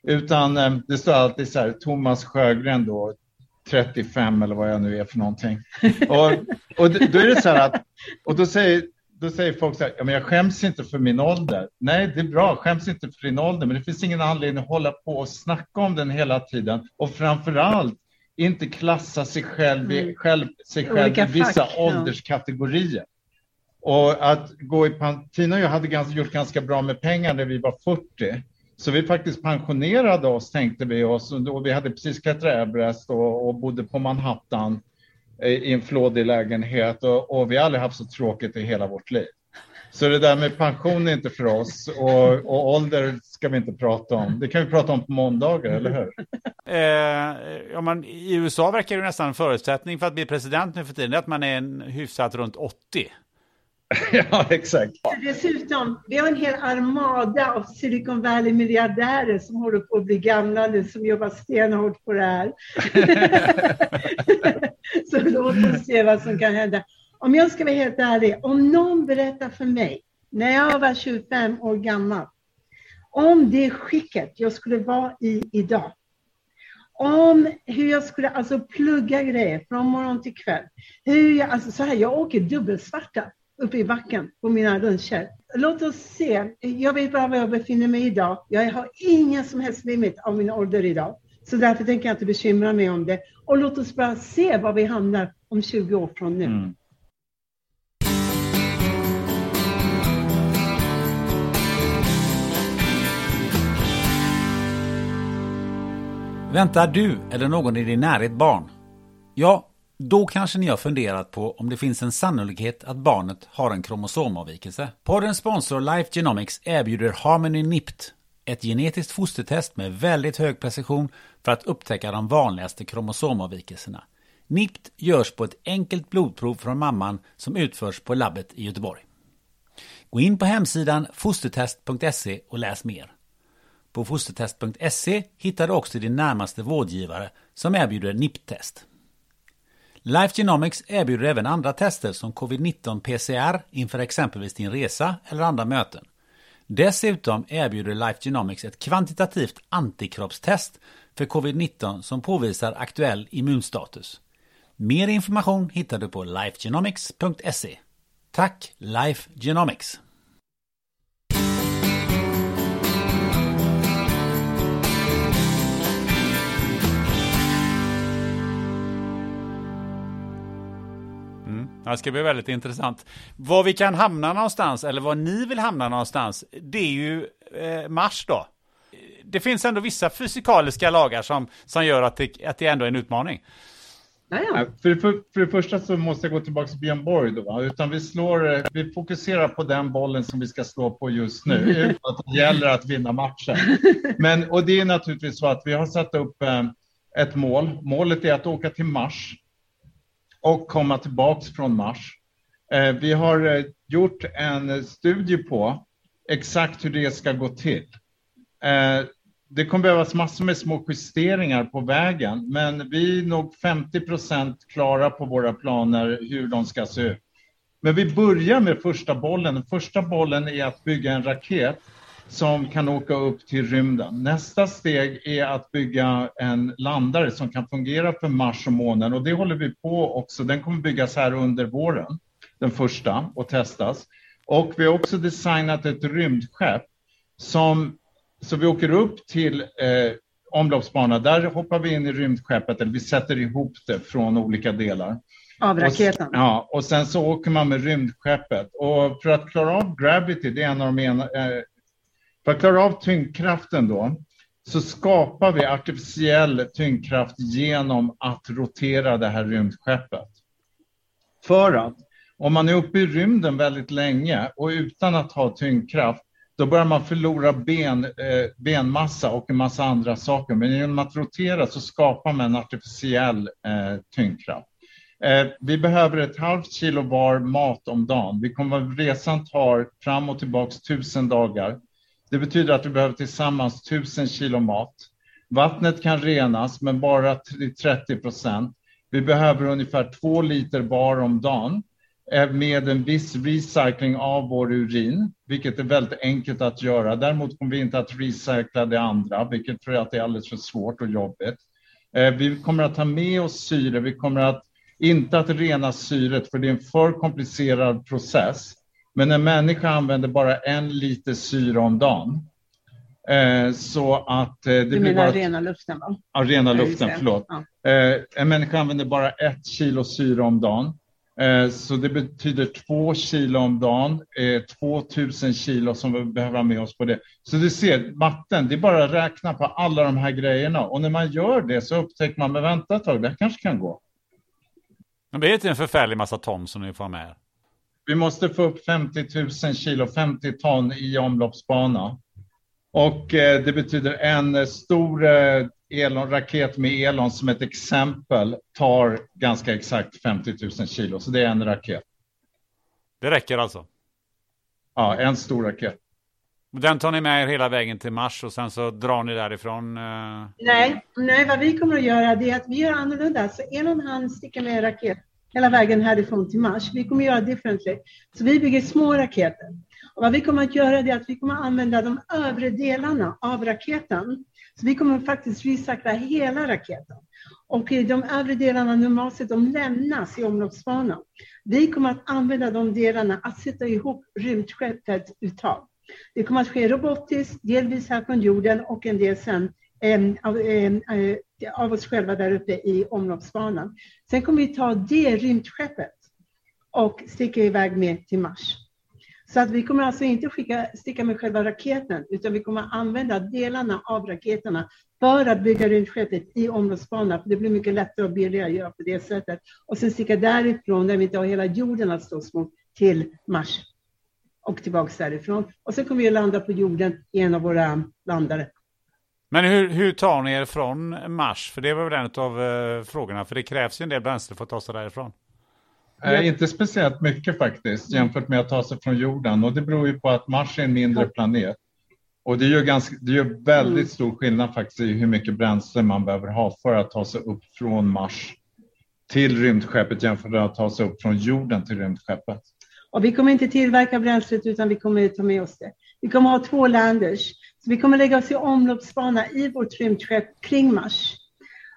[0.03, 3.15] Utan eh, det står alltid så här, Thomas Sjögren då,
[3.71, 5.59] 35 eller vad jag nu är för någonting.
[6.09, 6.33] Och,
[6.85, 7.85] och då är det så här att,
[8.25, 8.83] och då säger
[9.21, 11.69] då säger folk så här, ja, men jag skäms inte för min ålder.
[11.79, 14.69] Nej, det är bra, skäms inte för din ålder, men det finns ingen anledning att
[14.69, 16.89] hålla på och snacka om den hela tiden.
[16.97, 17.99] Och framför allt
[18.37, 20.15] inte klassa sig själv, mm.
[20.15, 23.05] själv, sig själv i vissa fack, ålderskategorier.
[23.81, 24.95] Och att gå i
[25.33, 28.43] Tina och jag hade ganska, gjort ganska bra med pengar när vi var 40.
[28.77, 31.33] Så vi faktiskt pensionerade oss, tänkte vi oss.
[31.33, 34.81] Och vi hade precis klättrat Everest och, och bodde på Manhattan
[35.43, 39.11] i en flådig lägenhet och, och vi har aldrig haft så tråkigt i hela vårt
[39.11, 39.27] liv.
[39.95, 43.73] Så det där med pension är inte för oss och, och ålder ska vi inte
[43.73, 44.41] prata om.
[44.41, 46.13] Det kan vi prata om på måndagar, eller hur?
[46.67, 47.37] Eh,
[47.73, 50.95] ja, man, I USA verkar det nästan en förutsättning för att bli president nu för
[50.95, 53.13] tiden, att man är en hyfsat runt 80.
[54.13, 54.93] ja, exakt.
[55.23, 60.67] Dessutom, vi har en hel armada av Silicon Valley-miljardärer som håller på att bli gamla
[60.67, 62.53] nu, som jobbar stenhårt på det här.
[65.11, 66.85] Så låt oss se vad som kan hända.
[67.19, 71.61] Om jag ska vara helt ärlig, om någon berättar för mig när jag var 25
[71.61, 72.27] år gammal
[73.15, 75.93] om det skicket jag skulle vara i idag,
[76.93, 80.65] om hur jag skulle alltså plugga grejer från morgon till kväll.
[81.05, 83.25] Hur jag, alltså så här, jag åker dubbelsvarta
[83.63, 85.29] uppe i backen på mina luncher.
[85.55, 86.51] Låt oss se.
[86.61, 88.47] Jag vet bara var jag befinner mig idag.
[88.49, 91.17] Jag har ingen som helst limit av min ålder idag.
[91.45, 93.21] Så därför tänker jag inte bekymra mig om det.
[93.45, 96.45] Och låt oss bara se var vi hamnar om 20 år från nu.
[96.45, 96.75] Mm.
[106.53, 108.71] Väntar du eller någon i din närhet barn?
[109.35, 113.71] Ja, då kanske ni har funderat på om det finns en sannolikhet att barnet har
[113.71, 114.89] en kromosomavvikelse.
[115.05, 118.15] Podden sponsor Life Genomics erbjuder Harmony NIPT,
[118.45, 121.09] ett genetiskt fostertest med väldigt hög precision
[121.45, 124.05] för att upptäcka de vanligaste kromosomavvikelserna.
[124.47, 129.03] NIPT görs på ett enkelt blodprov från mamman som utförs på labbet i Göteborg.
[130.11, 133.13] Gå in på hemsidan fostertest.se och läs mer.
[133.93, 138.85] På fostertest.se hittar du också din närmaste vårdgivare som erbjuder NIPT-test.
[140.07, 145.65] Life Genomics erbjuder även andra tester som covid-19 PCR inför exempelvis din resa eller andra
[145.65, 146.05] möten.
[146.67, 150.81] Dessutom erbjuder Life Genomics ett kvantitativt antikroppstest
[151.17, 154.21] för covid-19 som påvisar aktuell immunstatus.
[154.77, 157.79] Mer information hittar du på lifegenomics.se.
[158.31, 160.01] Tack Life Genomics!
[171.85, 173.07] Det ska bli väldigt intressant.
[173.37, 177.89] Var vi kan hamna någonstans, eller var ni vill hamna någonstans, det är ju eh,
[177.89, 178.47] Mars då.
[179.25, 182.89] Det finns ändå vissa fysikaliska lagar som, som gör att det, att det ändå är
[182.89, 183.41] en utmaning.
[184.29, 187.63] Ja, för, för, för det första så måste jag gå tillbaka till Björn Borg då,
[187.63, 191.55] utan vi, slår, vi fokuserar på den bollen som vi ska slå på just nu,
[191.91, 193.57] utan att det gäller att vinna matchen.
[194.19, 196.63] Men, och det är naturligtvis så att vi har satt upp eh,
[197.19, 197.79] ett mål.
[197.83, 199.35] Målet är att åka till Mars
[200.45, 202.19] och komma tillbaks från Mars.
[202.73, 205.87] Eh, vi har eh, gjort en studie på
[206.31, 207.87] exakt hur det ska gå till.
[208.65, 209.07] Eh,
[209.49, 214.67] det kommer behövas massor med små justeringar på vägen, men vi är nog 50 procent
[214.69, 217.19] klara på våra planer hur de ska se ut.
[217.81, 219.55] Men vi börjar med första bollen.
[219.55, 221.79] Den första bollen är att bygga en raket
[222.29, 224.23] som kan åka upp till rymden.
[224.23, 229.25] Nästa steg är att bygga en landare som kan fungera för Mars och månen och
[229.25, 230.45] det håller vi på också.
[230.45, 232.19] Den kommer byggas här under våren,
[232.59, 234.07] den första, och testas.
[234.47, 236.83] Och vi har också designat ett rymdskepp
[237.37, 237.99] som,
[238.41, 240.13] så vi åker upp till eh,
[240.51, 241.19] omloppsbana.
[241.19, 245.21] Där hoppar vi in i rymdskeppet, eller vi sätter ihop det från olika delar.
[245.61, 246.27] Av raketen?
[246.27, 248.71] Och, ja, och sen så åker man med rymdskeppet.
[248.75, 251.63] Och för att klara av Gravity, det är en av de ena, eh,
[252.45, 254.17] för att klara av tyngdkraften då,
[254.69, 260.29] så skapar vi artificiell tyngdkraft genom att rotera det här rymdskeppet.
[261.47, 261.97] För att
[262.39, 266.23] om man är uppe i rymden väldigt länge och utan att ha tyngdkraft,
[266.59, 268.11] då börjar man förlora ben, eh,
[268.57, 270.55] benmassa och en massa andra saker.
[270.55, 274.69] Men genom att rotera så skapar man en artificiell eh, tyngdkraft.
[275.25, 278.41] Eh, vi behöver ett halvt kilo var mat om dagen.
[278.41, 281.81] Vi kommer, resan tar fram och tillbaks tusen dagar.
[282.35, 284.95] Det betyder att vi behöver tillsammans 1000 kilo mat.
[285.49, 288.77] Vattnet kan renas, men bara till 30 procent.
[289.11, 291.83] Vi behöver ungefär två liter bar om dagen
[292.33, 297.17] eh, med en viss recycling av vår urin, vilket är väldigt enkelt att göra.
[297.17, 300.57] Däremot kommer vi inte att recycla det andra, vilket tror jag att är alldeles för
[300.57, 301.59] svårt och jobbigt.
[302.17, 304.01] Eh, vi kommer att ta med oss syre.
[304.01, 304.63] Vi kommer att
[304.99, 308.75] inte att rena syret, för det är en för komplicerad process.
[309.15, 312.49] Men en människa använder bara en liter syre om dagen.
[313.29, 315.31] Eh, så att eh, det Du blir menar bara...
[315.31, 316.17] rena luften va?
[316.33, 317.47] Ja, rena luften, förlåt.
[317.49, 317.91] Ja.
[317.91, 320.99] Eh, en människa använder bara ett kilo syre om dagen.
[321.71, 326.81] Så det betyder två kilo om dagen, eh, 2000 kilo som vi behöver ha med
[326.81, 327.21] oss på det.
[327.43, 330.81] Så du ser, matten, det är bara att räkna på alla de här grejerna.
[330.81, 333.63] Och när man gör det så upptäcker man, men vänta ett tag, det här kanske
[333.63, 334.01] kan gå.
[335.33, 337.35] Men det är inte en förfärlig massa ton som ni får med.
[338.07, 339.27] Vi måste få upp 50
[339.65, 342.19] 000 kilo, 50 ton i omloppsbana.
[342.93, 348.57] Och eh, det betyder en eh, stor eh, Elon, raket med Elon som ett exempel
[348.79, 351.21] tar ganska exakt 50 000 kilo.
[351.21, 352.03] Så det är en raket.
[353.21, 353.87] Det räcker alltså.
[354.95, 356.01] Ja, en stor raket.
[356.71, 359.97] Den tar ni med er hela vägen till Mars och sen så drar ni därifrån.
[359.97, 360.47] Eh...
[360.59, 363.49] Nej, nej, vad vi kommer att göra det är att vi gör annorlunda.
[363.49, 365.19] Så Elon han sticker med en raket
[365.55, 366.91] hela vägen härifrån till Mars.
[366.95, 367.99] Vi kommer att göra differently.
[368.39, 369.69] Så vi bygger små raketer.
[370.15, 373.39] Och vad vi kommer att göra är att vi kommer att använda de övre delarna
[373.41, 374.45] av raketen.
[374.81, 377.17] Så vi kommer faktiskt recykla hela raketen.
[377.69, 381.23] Och de övre delarna normalt sett de lämnas i omloppsbanan.
[381.65, 385.89] Vi kommer att använda de delarna att sätta ihop rymdskeppet uttag.
[386.35, 390.93] Det kommer att ske robotiskt, delvis här från jorden och en del sen eh, eh,
[390.95, 391.37] eh
[391.75, 393.97] av oss själva där uppe i omloppsbanan.
[394.31, 396.15] Sen kommer vi ta det rymdskeppet
[396.91, 398.77] och sticka iväg med till Mars.
[399.47, 403.39] Så att vi kommer alltså inte skicka, sticka med själva raketen, utan vi kommer använda
[403.39, 404.89] delarna av raketerna
[405.21, 407.43] för att bygga rymdskeppet i omloppsbana.
[407.43, 409.61] För det blir mycket lättare och billigare att göra på det sättet.
[409.87, 413.81] Och sen sticka därifrån, där vi inte har hela jorden att slåss mot, till Mars
[414.63, 415.65] och tillbaks därifrån.
[415.83, 418.71] Och sen kommer vi att landa på jorden i en av våra landare.
[419.55, 421.71] Men hur, hur tar ni er från Mars?
[421.71, 423.45] För det var väl en av eh, frågorna.
[423.45, 425.33] För det krävs ju en del bränsle för att ta sig därifrån.
[426.25, 429.65] Eh, inte speciellt mycket faktiskt jämfört med att ta sig från jorden.
[429.65, 431.77] Och det beror ju på att Mars är en mindre planet.
[432.45, 436.25] Och det gör, ganska, det gör väldigt stor skillnad faktiskt i hur mycket bränsle man
[436.25, 438.55] behöver ha för att ta sig upp från Mars
[439.33, 442.61] till rymdskeppet jämfört med att ta sig upp från jorden till rymdskeppet.
[443.11, 445.93] Och vi kommer inte tillverka bränslet utan vi kommer ta med oss det.
[446.21, 447.53] Vi kommer ha två landers.
[447.85, 451.37] Så vi kommer lägga oss i omloppsbana i vårt rymdskepp kring Mars.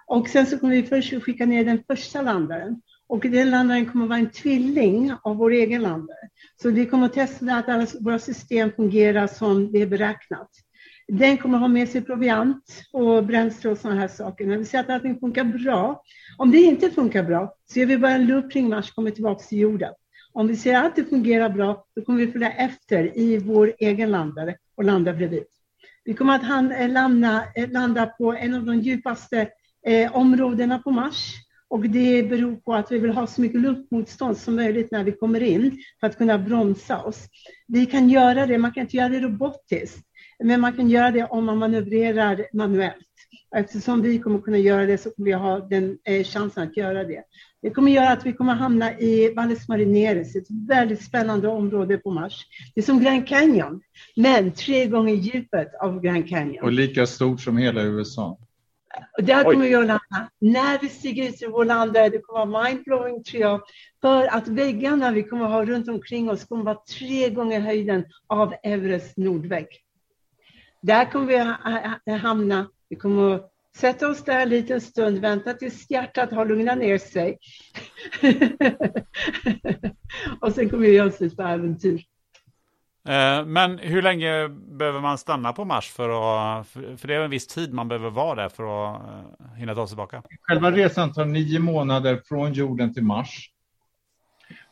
[0.07, 2.81] Och sen så kommer vi först skicka ner den första landaren.
[3.07, 6.29] Och den landaren kommer att vara en tvilling av vår egen landare.
[6.61, 10.49] Så vi kommer att testa att alla våra system fungerar som det är beräknat.
[11.07, 14.45] Den kommer att ha med sig proviant och bränsle och sådana här saker.
[14.45, 16.01] När vi ser att allting funkar bra.
[16.37, 19.11] Om det inte funkar bra så gör vi bara en loop kring Mars och kommer
[19.11, 19.93] tillbaka till jorden.
[20.33, 24.11] Om vi ser att det fungerar bra, då kommer vi följa efter i vår egen
[24.11, 25.43] landare och landa bredvid.
[26.07, 29.49] Vi kommer att hand, eh, landa, eh, landa på en av de djupaste
[29.87, 31.33] eh, områdena på Mars.
[31.69, 35.11] Och det beror på att vi vill ha så mycket luftmotstånd som möjligt när vi
[35.11, 37.27] kommer in för att kunna bromsa oss.
[37.67, 40.05] Vi kan göra det, man kan inte göra det robotiskt,
[40.43, 42.95] men man kan göra det om man manövrerar manuellt.
[43.55, 47.03] Eftersom vi kommer kunna göra det så kommer vi ha den eh, chansen att göra
[47.03, 47.23] det.
[47.61, 52.11] Det kommer göra att vi kommer hamna i Valles Marineris, ett väldigt spännande område på
[52.11, 52.45] Mars.
[52.75, 53.81] Det är som Grand Canyon,
[54.15, 56.63] men tre gånger djupet av Grand Canyon.
[56.63, 58.37] Och lika stort som hela USA.
[59.17, 60.29] Och där kommer vi att landa.
[60.39, 63.61] När vi stiger ut ur vår landare, det kommer att vara mindblowing tror jag.
[64.01, 67.59] För att väggarna vi kommer att ha runt omkring oss kommer att vara tre gånger
[67.59, 69.67] höjden av Everest nordvägg.
[70.81, 72.67] Där kommer vi att hamna.
[72.89, 76.97] Vi kommer att sätta oss där en liten stund, vänta tills hjärtat har lugnat ner
[76.97, 77.37] sig.
[80.41, 82.03] och sen kommer vi göra oss ut på äventyr.
[83.07, 87.29] Eh, Men hur länge behöver man stanna på Mars för att, för det är en
[87.29, 90.23] viss tid man behöver vara där för att eh, hinna ta sig tillbaka?
[90.41, 93.49] Själva resan tar nio månader från jorden till Mars.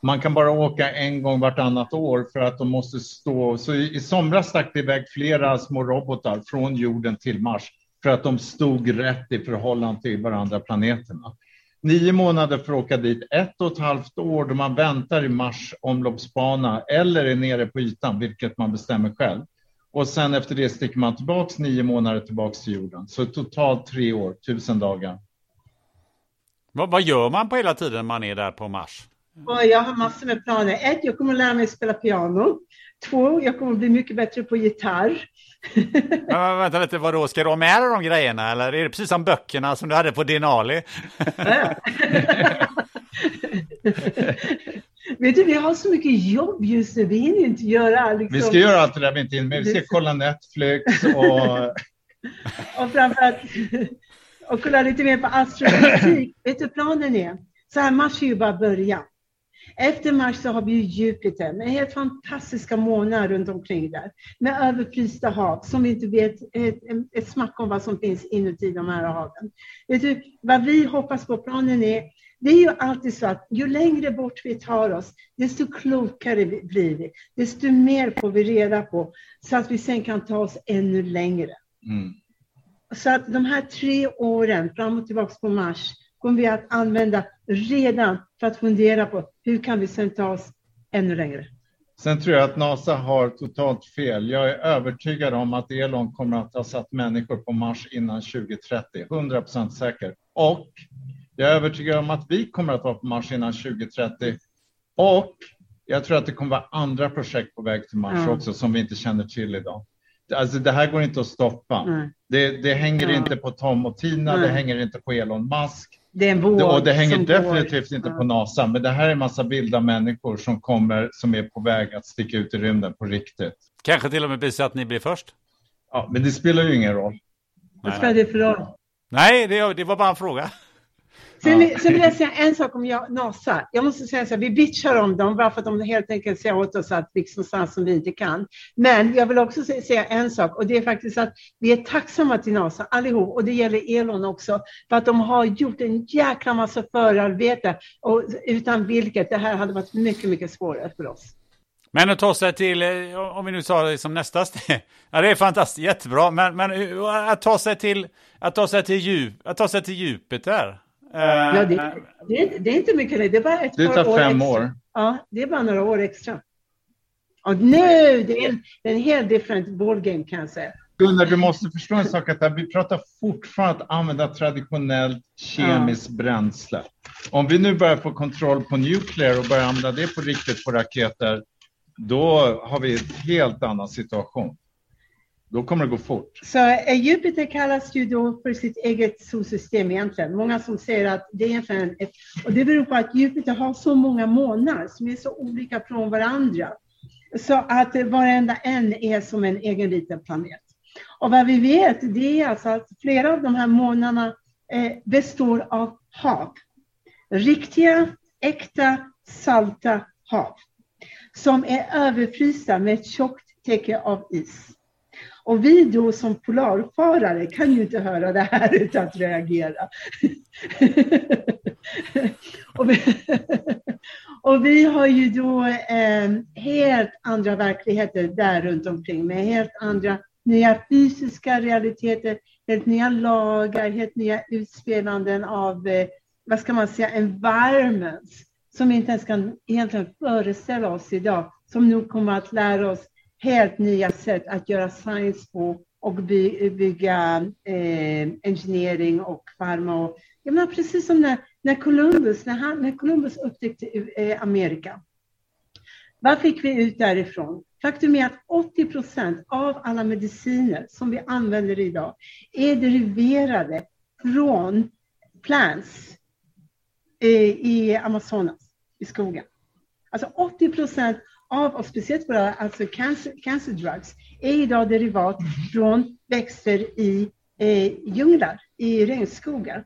[0.02, 3.58] Man kan bara åka en gång vartannat år för att de måste stå.
[3.58, 7.72] Så i, i somras stack det iväg flera små robotar från jorden till Mars
[8.06, 11.36] för att de stod rätt i förhållande till varandra planeterna.
[11.82, 15.30] Nio månader för att åka dit, ett och ett halvt år då man väntar i
[15.30, 19.42] Mars omloppsbana eller är nere på ytan, vilket man bestämmer själv.
[19.92, 23.08] Och sen efter det sticker man tillbaks nio månader tillbaks till jorden.
[23.08, 25.20] Så totalt tre år, tusen dagar.
[26.72, 29.08] Vad, vad gör man på hela tiden man är där på Mars?
[29.46, 30.74] Och jag har massor med planer.
[30.74, 32.60] Ett, jag kommer att lära mig spela piano.
[33.10, 35.30] Två, jag kommer att bli mycket bättre på gitarr.
[36.28, 39.10] Men, vänta lite, vadå, ska du ha med dig de grejerna eller är det precis
[39.10, 40.74] som böckerna som du hade på Denali?
[45.20, 47.06] Vet du, vi har så mycket jobb just nu.
[47.06, 49.64] Vi hinner inte göra liksom, Vi ska göra allt det där vi inte hinner med.
[49.64, 51.76] Vi ska kolla Netflix och
[52.78, 53.38] och framförallt
[54.48, 56.36] och kolla lite mer på astrofysik.
[56.44, 57.38] Vet du planen är?
[57.74, 59.04] Så här, mars är ju bara början.
[59.78, 64.12] Efter Mars så har vi ju Jupiter med helt fantastiska månar runt omkring där.
[64.40, 66.80] Med överfrysta hav som vi inte vet ett,
[67.12, 69.52] ett smack om vad som finns inuti de här haven.
[69.88, 72.04] Vet du, vad vi hoppas på planen är
[72.40, 76.96] det är ju alltid så att ju längre bort vi tar oss, desto klokare blir
[76.96, 77.12] vi.
[77.36, 79.14] Desto mer får vi reda på
[79.50, 81.52] så att vi sen kan ta oss ännu längre.
[81.86, 82.14] Mm.
[82.96, 85.94] Så att de här tre åren fram och tillbaka på Mars
[86.26, 90.50] kommer vi att använda redan för att fundera på hur kan vi sen ta oss
[90.92, 91.46] ännu längre.
[92.00, 94.30] Sen tror jag att NASA har totalt fel.
[94.30, 98.86] Jag är övertygad om att Elon kommer att ha satt människor på Mars innan 2030,
[99.12, 100.16] 100 procent säker.
[100.34, 100.68] Och
[101.36, 104.36] jag är övertygad om att vi kommer att vara på Mars innan 2030.
[104.96, 105.36] Och
[105.86, 108.30] jag tror att det kommer vara andra projekt på väg till Mars mm.
[108.30, 109.86] också som vi inte känner till idag.
[110.36, 111.82] Alltså det här går inte att stoppa.
[111.88, 112.10] Mm.
[112.30, 113.16] Det, det, hänger mm.
[113.16, 116.02] inte på Tom och Tina, det hänger inte på Elon Musk.
[116.18, 117.98] Det är en våg och det hänger definitivt går.
[117.98, 121.44] inte på NASA, men det här är en massa vilda människor som kommer, som är
[121.44, 123.54] på väg att sticka ut i rymden på riktigt.
[123.84, 125.36] Kanske till och med blir så att ni blir först?
[125.92, 127.18] Ja, men det spelar ju ingen roll.
[127.84, 128.66] Vad spelar det för roll?
[129.10, 130.52] Nej, det, det var bara en fråga.
[131.44, 131.80] Sen, ja.
[131.80, 133.68] sen vill jag säga en sak om jag, NASA.
[133.72, 136.40] Jag måste säga så här, vi bitchar om dem bara för att de helt enkelt
[136.40, 138.48] säger åt oss att liksom sånt som vi inte kan.
[138.76, 142.38] Men jag vill också säga en sak och det är faktiskt att vi är tacksamma
[142.38, 144.60] till NASA allihop och det gäller Elon också
[144.90, 149.74] för att de har gjort en jäkla massa förarbete och utan vilket det här hade
[149.74, 151.36] varit mycket, mycket svårare för oss.
[151.92, 155.22] Men att ta sig till, eh, om vi nu tar det som nästa steg, ja
[155.22, 158.08] det är fantastiskt, jättebra, men, men eh, att ta sig till,
[158.40, 160.80] att ta sig till, djup, att ta sig till Jupiter,
[161.16, 161.76] Ja, det,
[162.28, 163.32] det, det, är inte mycket längre.
[163.32, 164.74] Det är bara ett det tar fem år, år.
[164.94, 166.42] Ja, det är bara några år extra.
[167.44, 170.74] Och nu, det är en, en helt different ballgame kan jag säga.
[170.98, 176.16] Gunnar, du måste förstå en sak, att vi pratar fortfarande att använda traditionellt kemiskt ja.
[176.16, 176.84] bränsle.
[177.32, 180.72] Om vi nu börjar få kontroll på nuclear och börjar använda det på riktigt på
[180.72, 181.44] raketer,
[181.98, 184.58] då har vi en helt annan situation.
[185.56, 186.40] Då kommer det gå fort.
[186.44, 190.36] Så eh, Jupiter kallas ju då för sitt eget solsystem egentligen.
[190.36, 192.12] Många som säger att det är egentligen ett,
[192.46, 196.10] och det beror på att Jupiter har så många månar som är så olika från
[196.10, 196.74] varandra.
[197.40, 200.62] Så att varenda en är som en egen liten planet.
[201.20, 204.36] Och vad vi vet det är alltså att flera av de här månarna
[204.74, 206.54] eh, består av hav.
[207.30, 208.08] Riktiga,
[208.42, 208.98] äkta,
[209.28, 210.54] salta hav.
[211.34, 214.75] Som är överfrysta med ett tjockt täcke av is.
[215.46, 219.74] Och vi då som polarfarare kan ju inte höra det här utan att reagera.
[222.78, 223.02] och, vi,
[224.42, 230.18] och, vi, har ju då eh, helt andra verkligheter där runt omkring med helt andra
[230.46, 232.38] nya fysiska realiteter,
[232.68, 236.08] helt nya lagar, helt nya utspelanden av, eh,
[236.46, 238.44] vad ska man säga, environments
[238.78, 243.08] som vi inte ens kan egentligen föreställa oss idag, som nog kommer att lära oss
[243.38, 250.06] helt nya sätt att göra science på och by, bygga eh, engineering och farma.
[250.06, 255.02] Och, jag menar, precis som när, när, Columbus, när, han, när Columbus upptäckte eh, Amerika.
[256.20, 257.64] Vad fick vi ut därifrån?
[257.82, 262.16] Faktum är att 80 procent av alla mediciner som vi använder idag
[262.52, 263.86] är deriverade
[264.22, 264.92] från
[265.42, 266.18] plants
[267.20, 268.60] eh, i Amazonas,
[269.00, 269.44] i skogen.
[270.10, 271.18] Alltså 80 procent
[271.50, 275.38] av, och speciellt våra alltså cancer, cancer drugs, är idag derivat
[275.74, 279.86] från växter i eh, djunglar, i regnskogar.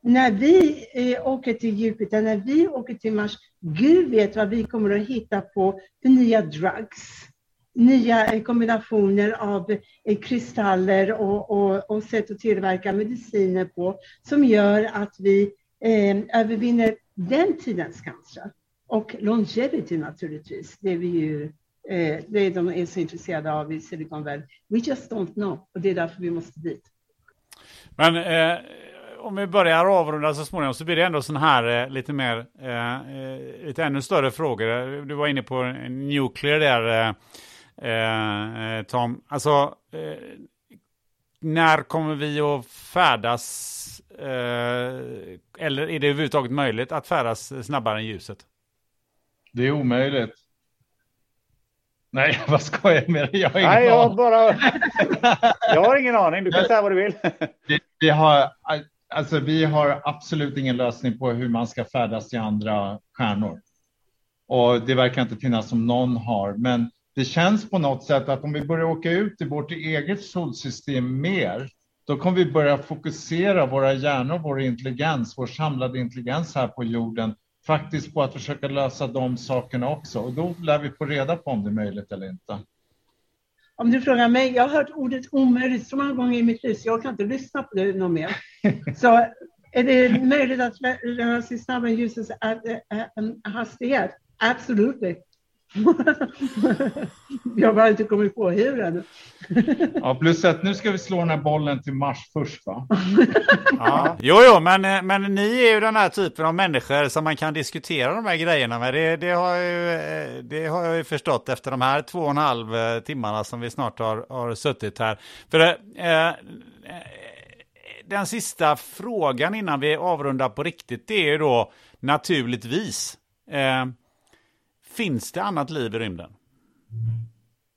[0.00, 4.64] När vi eh, åker till Jupiter, när vi åker till Mars, Gud vet vad vi
[4.64, 7.28] kommer att hitta på för nya drugs.
[7.74, 9.70] Nya eh, kombinationer av
[10.04, 13.98] eh, kristaller och, och, och sätt att tillverka mediciner på
[14.28, 15.42] som gör att vi
[15.84, 18.50] eh, övervinner den tidens cancer.
[18.86, 21.44] Och longevity naturligtvis, det är vi ju
[21.88, 24.46] eh, det är de är så intresserade av i Silicon Valley.
[24.68, 26.90] We just don't know och det är därför vi måste dit.
[27.96, 28.58] Men eh,
[29.18, 32.46] om vi börjar avrunda så småningom så blir det ändå sån här eh, lite mer,
[32.60, 35.04] eh, eh lite ännu större frågor.
[35.04, 37.14] Du var inne på nuclear där
[37.76, 39.22] eh, eh Tom.
[39.28, 40.16] Alltså, eh,
[41.40, 43.80] när kommer vi att färdas
[45.58, 48.38] eller är det överhuvudtaget möjligt att färdas snabbare än ljuset?
[49.54, 50.34] Det är omöjligt.
[52.10, 53.38] Nej, vad ska jag med det?
[53.38, 54.16] Jag har ingen Nej, jag aning.
[54.16, 54.56] bara...
[55.74, 56.44] jag har ingen aning.
[56.44, 57.14] Du kan säga vad du vill.
[57.68, 58.48] vi, vi, har,
[59.08, 63.60] alltså, vi har absolut ingen lösning på hur man ska färdas till andra stjärnor.
[64.48, 66.52] Och det verkar inte finnas som någon har.
[66.52, 70.22] Men det känns på något sätt att om vi börjar åka ut i vårt eget
[70.22, 71.68] solsystem mer,
[72.06, 77.34] då kommer vi börja fokusera våra hjärnor, vår intelligens, vår samlade intelligens här på jorden
[77.66, 80.18] faktiskt på att försöka lösa de sakerna också.
[80.18, 82.58] Och då lär vi få reda på om det är möjligt eller inte.
[83.76, 86.74] Om du frågar mig, jag har hört ordet omöjligt så många gånger i mitt liv
[86.74, 88.36] så jag kan inte lyssna på det något mer.
[88.96, 89.26] Så
[89.72, 92.30] är det möjligt att röra sig snabbare än ljusets
[93.44, 94.10] hastighet?
[94.36, 95.00] Absolut.
[97.56, 99.02] jag har bara inte kommit på hur ännu.
[99.94, 102.86] ja, plus att nu ska vi slå den här bollen till Mars först va?
[103.78, 104.16] ja.
[104.20, 107.54] Jo, jo, men, men ni är ju den här typen av människor som man kan
[107.54, 108.94] diskutera de här grejerna med.
[108.94, 112.30] Det, det, har, jag ju, det har jag ju förstått efter de här två och
[112.30, 115.18] en halv eh, timmarna som vi snart har, har suttit här.
[115.50, 116.32] För eh,
[118.06, 123.18] den sista frågan innan vi avrundar på riktigt, det är ju då naturligtvis.
[123.50, 123.86] Eh,
[124.96, 126.30] finns det annat liv i rymden?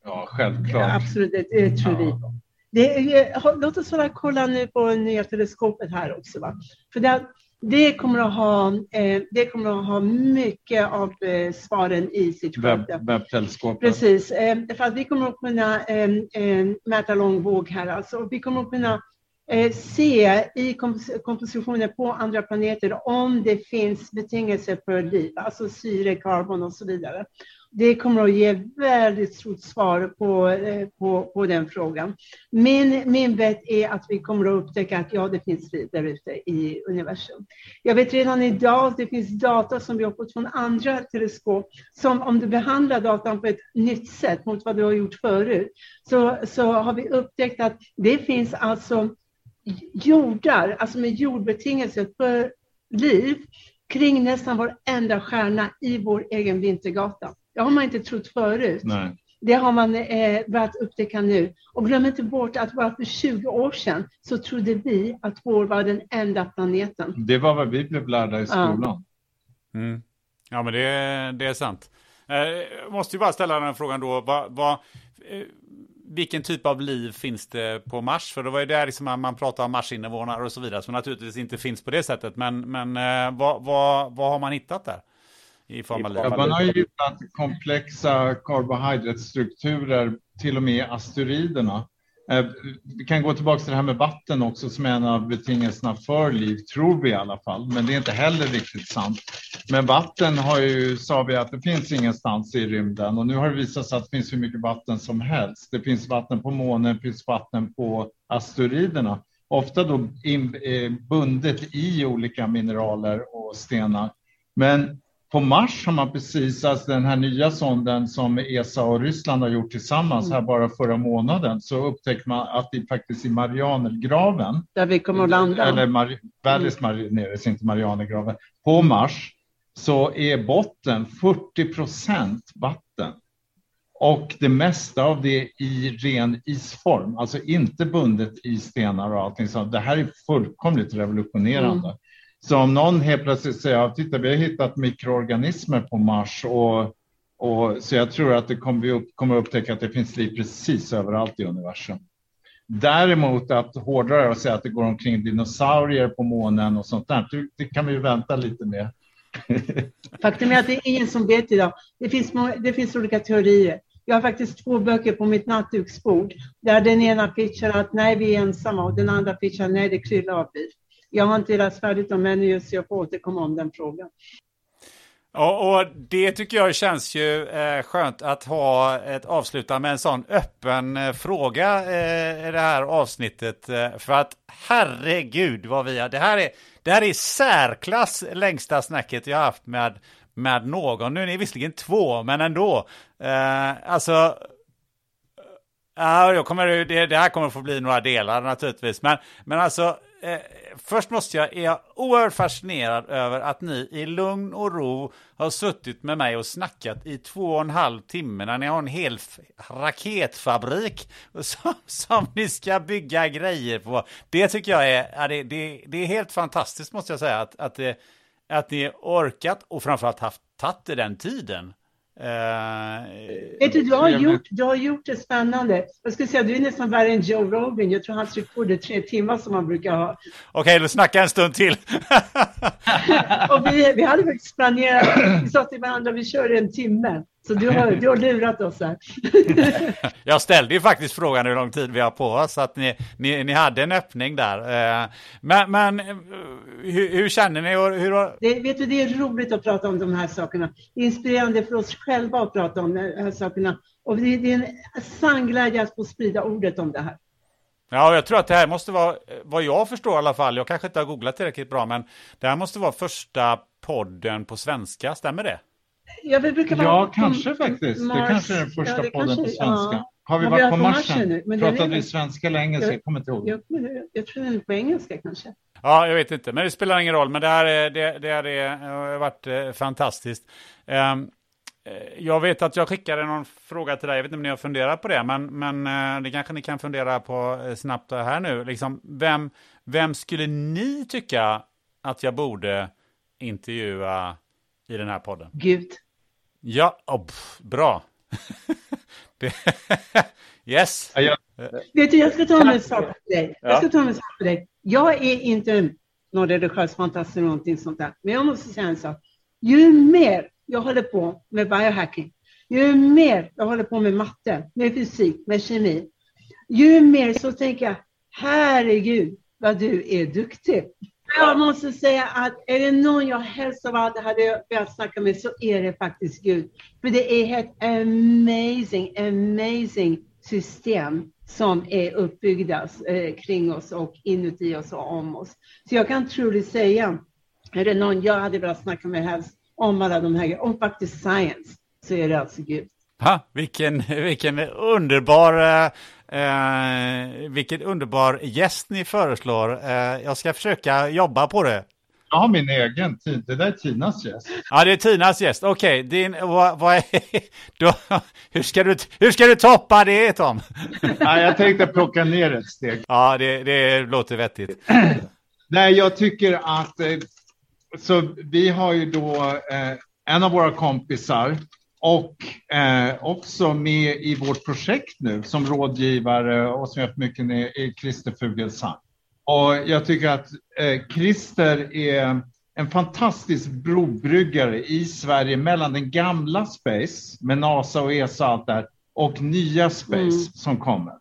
[0.04, 0.82] Ja, självklart.
[0.82, 2.00] Ja, absolut, det, det tror ja.
[2.00, 2.34] vi på.
[2.72, 6.40] Det, låt oss bara kolla nu på nya teleskopet här också.
[6.40, 6.54] Va?
[6.94, 7.28] För det,
[7.62, 12.56] det, kommer att ha, eh, det kommer att ha mycket av eh, svaren i sitt
[12.56, 13.00] sköte.
[13.04, 13.80] Webbteleskopet.
[13.80, 15.80] Precis, eh, för att vi kommer att kunna
[16.86, 17.88] mäta långvåg här.
[17.88, 19.02] Alltså, vi kommer att kunna
[19.52, 20.74] Eh, se i
[21.24, 26.86] kompositioner på andra planeter om det finns betingelser för liv, alltså syre, karbon och så
[26.86, 27.26] vidare.
[27.72, 32.16] Det kommer att ge väldigt stort svar på, eh, på, på den frågan.
[32.52, 36.04] Min, min vet är att vi kommer att upptäcka att ja, det finns liv där
[36.04, 37.46] ute i universum.
[37.84, 41.70] Jag vet redan idag att det finns data som vi har fått från andra teleskop
[41.94, 45.72] som om du behandlar datan på ett nytt sätt mot vad du har gjort förut
[46.10, 49.10] så, så har vi upptäckt att det finns alltså
[49.94, 52.52] jordar, alltså med jordbetingelser för
[52.90, 53.38] liv
[53.88, 57.36] kring nästan varenda stjärna i vår egen vintergata.
[57.54, 58.82] Det har man inte trott förut.
[58.84, 59.18] Nej.
[59.42, 61.54] Det har man eh, börjat upptäcka nu.
[61.74, 65.66] Och glöm inte bort att bara för 20 år sedan så trodde vi att vår
[65.66, 67.14] var den enda planeten.
[67.18, 68.82] Det var vad vi blev lärda i skolan.
[68.84, 69.02] Ja,
[69.74, 70.02] mm.
[70.50, 71.90] ja men det, det är sant.
[72.30, 72.38] Eh,
[72.84, 74.22] jag måste ju bara ställa den frågan då.
[74.22, 74.72] Vad, vad,
[75.30, 75.44] eh,
[76.08, 78.32] vilken typ av liv finns det på Mars?
[78.34, 81.38] För det var ju där liksom man pratar om Marsinvånare och så vidare, som naturligtvis
[81.38, 82.36] inte finns på det sättet.
[82.36, 85.02] Men, men eh, vad, vad, vad har man hittat där?
[85.68, 86.22] I form av liv?
[86.24, 91.88] Ja, man har ju hittat komplexa karbohydratstrukturer, till och med asteroiderna.
[92.32, 92.46] Eh,
[92.98, 95.96] vi kan gå tillbaka till det här med vatten också som är en av betingelserna
[95.96, 97.68] för liv, tror vi i alla fall.
[97.74, 99.20] Men det är inte heller riktigt sant.
[99.72, 103.50] Men vatten har ju, sa vi att det finns ingenstans i rymden och nu har
[103.50, 105.72] det visat sig att det finns hur mycket vatten som helst.
[105.72, 109.24] Det finns vatten på månen, det finns vatten på asteroiderna.
[109.48, 114.12] Ofta då in, eh, bundet i olika mineraler och stenar.
[114.56, 115.02] Men
[115.32, 119.50] på Mars har man precis, alltså den här nya sonden som ESA och Ryssland har
[119.50, 124.86] gjort tillsammans här bara förra månaden, så upptäckte man att det faktiskt i Marianergraven, där
[124.86, 129.34] vi kommer att landa, eller Mar Valles Marianeres, inte Marianergraven, på Mars
[129.78, 133.14] så är botten 40 procent vatten.
[134.00, 139.48] Och det mesta av det i ren isform, alltså inte bundet i stenar och allting
[139.48, 139.72] sånt.
[139.72, 141.88] Det här är fullkomligt revolutionerande.
[141.88, 141.98] Mm.
[142.40, 146.96] Så om någon helt plötsligt säger att titta, vi har hittat mikroorganismer på Mars och,
[147.38, 150.36] och så jag tror att det kommer, vi upp, kommer upptäcka att det finns liv
[150.36, 152.00] precis överallt i universum.
[152.68, 157.28] Däremot att hårdare och säga att det går omkring dinosaurier på månen och sånt där,
[157.58, 158.90] det kan vi vänta lite med.
[160.22, 161.74] Faktum är att det är ingen som vet idag.
[162.00, 163.80] Det finns, det finns olika teorier.
[164.06, 168.36] Jag har faktiskt två böcker på mitt nattduksbord där den ena pitchar att nej, vi
[168.36, 170.70] är ensamma och den andra pitchar nej, det kryllar av liv.
[171.10, 174.10] Jag har inte läst färdigt om ännu, så jag får återkomma om den frågan.
[175.34, 180.00] Ja, och det tycker jag känns ju eh, skönt att ha ett avsluta med en
[180.00, 183.70] sån öppen eh, fråga eh, i det här avsnittet.
[183.70, 186.50] Eh, för att herregud vad vi har, det här är,
[186.84, 190.00] det här är särklass längsta snacket jag haft med,
[190.34, 191.14] med någon.
[191.14, 192.88] Nu är ni visserligen två, men ändå.
[193.24, 194.38] Eh, alltså,
[195.96, 199.02] ja, jag kommer, det, det här kommer få bli några delar naturligtvis.
[199.02, 200.40] Men, men alltså, eh,
[200.78, 205.50] först måste jag, är jag oerhört fascinerad över att ni i lugn och ro har
[205.50, 208.88] suttit med mig och snackat i två och en halv timme när ni har en
[208.88, 209.20] hel
[209.70, 211.10] raketfabrik
[211.42, 214.08] som, som ni ska bygga grejer på.
[214.30, 217.60] Det tycker jag är, är det, det, det, är helt fantastiskt måste jag säga att,
[217.60, 218.00] att, det,
[218.50, 221.74] att ni orkat och framförallt haft tagit den tiden.
[222.20, 225.86] Uh, Vet du, du har, gjort, du har gjort det spännande.
[226.04, 227.92] Jag skulle säga du är nästan värre än Joe Rogan.
[227.92, 230.12] Jag tror hans rekord är tre timmar som man brukar ha.
[230.52, 231.72] Okej, okay, då snackar en stund till.
[233.50, 237.24] och vi, vi hade faktiskt planerat, vi sa till varandra vi kör en timme.
[237.48, 238.98] Så du har, du har lurat oss här.
[240.24, 242.98] Jag ställde ju faktiskt frågan hur lång tid vi har på oss, så att ni,
[243.18, 244.58] ni, ni hade en öppning där.
[245.04, 245.10] Eh,
[245.42, 246.06] Men, men eh,
[246.84, 247.70] hur, hur känner ni?
[248.00, 250.70] Hur, har- Det, vet du, det är roligt att prata om de här sakerna.
[250.96, 253.78] Det är inspirerande för oss själva att prata om de här sakerna.
[254.06, 254.56] Och det, det är
[254.96, 257.18] en sann glädje att få sprida ordet om det här.
[257.90, 260.68] Ja, jag tror att det här måste vara, vad jag förstår i alla fall, jag
[260.68, 262.04] kanske inte har googlat tillräckligt bra, men
[262.40, 265.60] det här måste vara första podden på svenska, stämmer det?
[266.24, 268.02] Ja, vi brukar vara Ja, på kanske faktiskt.
[268.02, 268.18] Mars.
[268.22, 269.98] Det kanske är den första Ja, podden kanske- på svenska.
[269.98, 270.12] ja.
[270.24, 271.30] Har vi Ja, varit på Marsen marschen?
[271.30, 272.88] nu, men Pratade det- vi svenska eller engelska?
[272.88, 272.94] Ja.
[272.94, 273.50] Jag kommer inte ihåg.
[273.50, 273.60] Jag,
[274.14, 275.54] jag tror den är på engelska kanske.
[275.82, 277.30] Ja, jag vet inte, men det spelar ingen roll.
[277.30, 280.52] Men det här, är, det, det här är, har varit eh, fantastiskt.
[280.86, 281.16] Eh,
[282.18, 284.58] jag vet att jag skickade någon fråga till dig, jag vet inte om ni har
[284.58, 285.88] funderat på det, men, men
[286.18, 288.64] eh, det kanske ni kan fundera på snabbt här nu.
[288.66, 289.50] Liksom, vem,
[289.86, 291.62] vem skulle ni tycka
[292.04, 292.90] att jag borde
[293.40, 294.38] intervjua
[294.88, 295.50] i den här podden?
[295.54, 295.88] Gud.
[296.62, 298.04] Ja, oh, pff, bra.
[299.38, 299.54] det,
[300.66, 301.12] yes.
[301.16, 301.38] Ja, jag-
[301.94, 303.56] Vet du, jag ska ta en sak för dig.
[303.62, 303.70] Ja.
[303.70, 304.68] Jag ska ta en sak för dig.
[304.82, 305.90] Jag är inte
[306.34, 308.14] någon religiös fantast eller någonting sånt där.
[308.22, 309.18] Men jag måste säga en sak.
[309.62, 312.34] Ju mer jag håller på med biohacking,
[312.70, 316.10] ju mer jag håller på med matte, med fysik, med kemi,
[316.70, 317.96] ju mer så tänker jag,
[318.30, 320.86] herregud vad du är duktig.
[321.40, 325.38] Jag måste säga att är det någon jag helst av allt hade velat snacka med
[325.38, 326.70] så är det faktiskt Gud.
[327.02, 334.76] För det är ett amazing, amazing system som är uppbyggda eh, kring oss och inuti
[334.76, 335.52] oss och om oss.
[335.90, 337.18] Så jag kan troligt säga,
[337.72, 340.78] är det någon jag hade velat snacka med helst om alla de här grejerna, om
[340.78, 341.76] faktiskt science,
[342.06, 342.88] så är det alltså Gud.
[343.24, 345.92] Ha, vilken, vilken underbar, eh,
[346.32, 349.80] eh, vilken underbar gäst ni föreslår.
[349.84, 349.92] Eh,
[350.24, 351.84] jag ska försöka jobba på det.
[352.30, 353.20] Jag har min egen.
[353.48, 354.50] Det där är Tinas gäst.
[354.70, 355.64] Ja, det är Tinas gäst.
[355.64, 357.04] Okej, din, vad, vad är,
[357.80, 357.94] då,
[358.52, 360.62] hur, ska du, hur ska du toppa det, Tom?
[361.20, 363.04] Nej, jag tänkte plocka ner ett steg.
[363.08, 364.90] Ja, det, det låter vettigt.
[365.70, 367.00] Nej, jag tycker att...
[367.00, 367.08] Eh,
[368.00, 369.36] så vi har ju då
[369.72, 369.98] eh,
[370.30, 371.58] en av våra kompisar
[372.00, 372.36] och
[372.76, 377.46] eh, också med i vårt projekt nu som rådgivare och som jag har haft mycket
[377.46, 378.96] med är Christer Fugelsang.
[379.44, 380.48] Och jag tycker att
[380.80, 382.42] eh, Christer är
[382.76, 388.66] en fantastisk brobryggare i Sverige mellan den gamla Space med NASA och ESA och allt
[388.68, 390.32] där och nya Space Mm.
[390.32, 391.14] som kommer.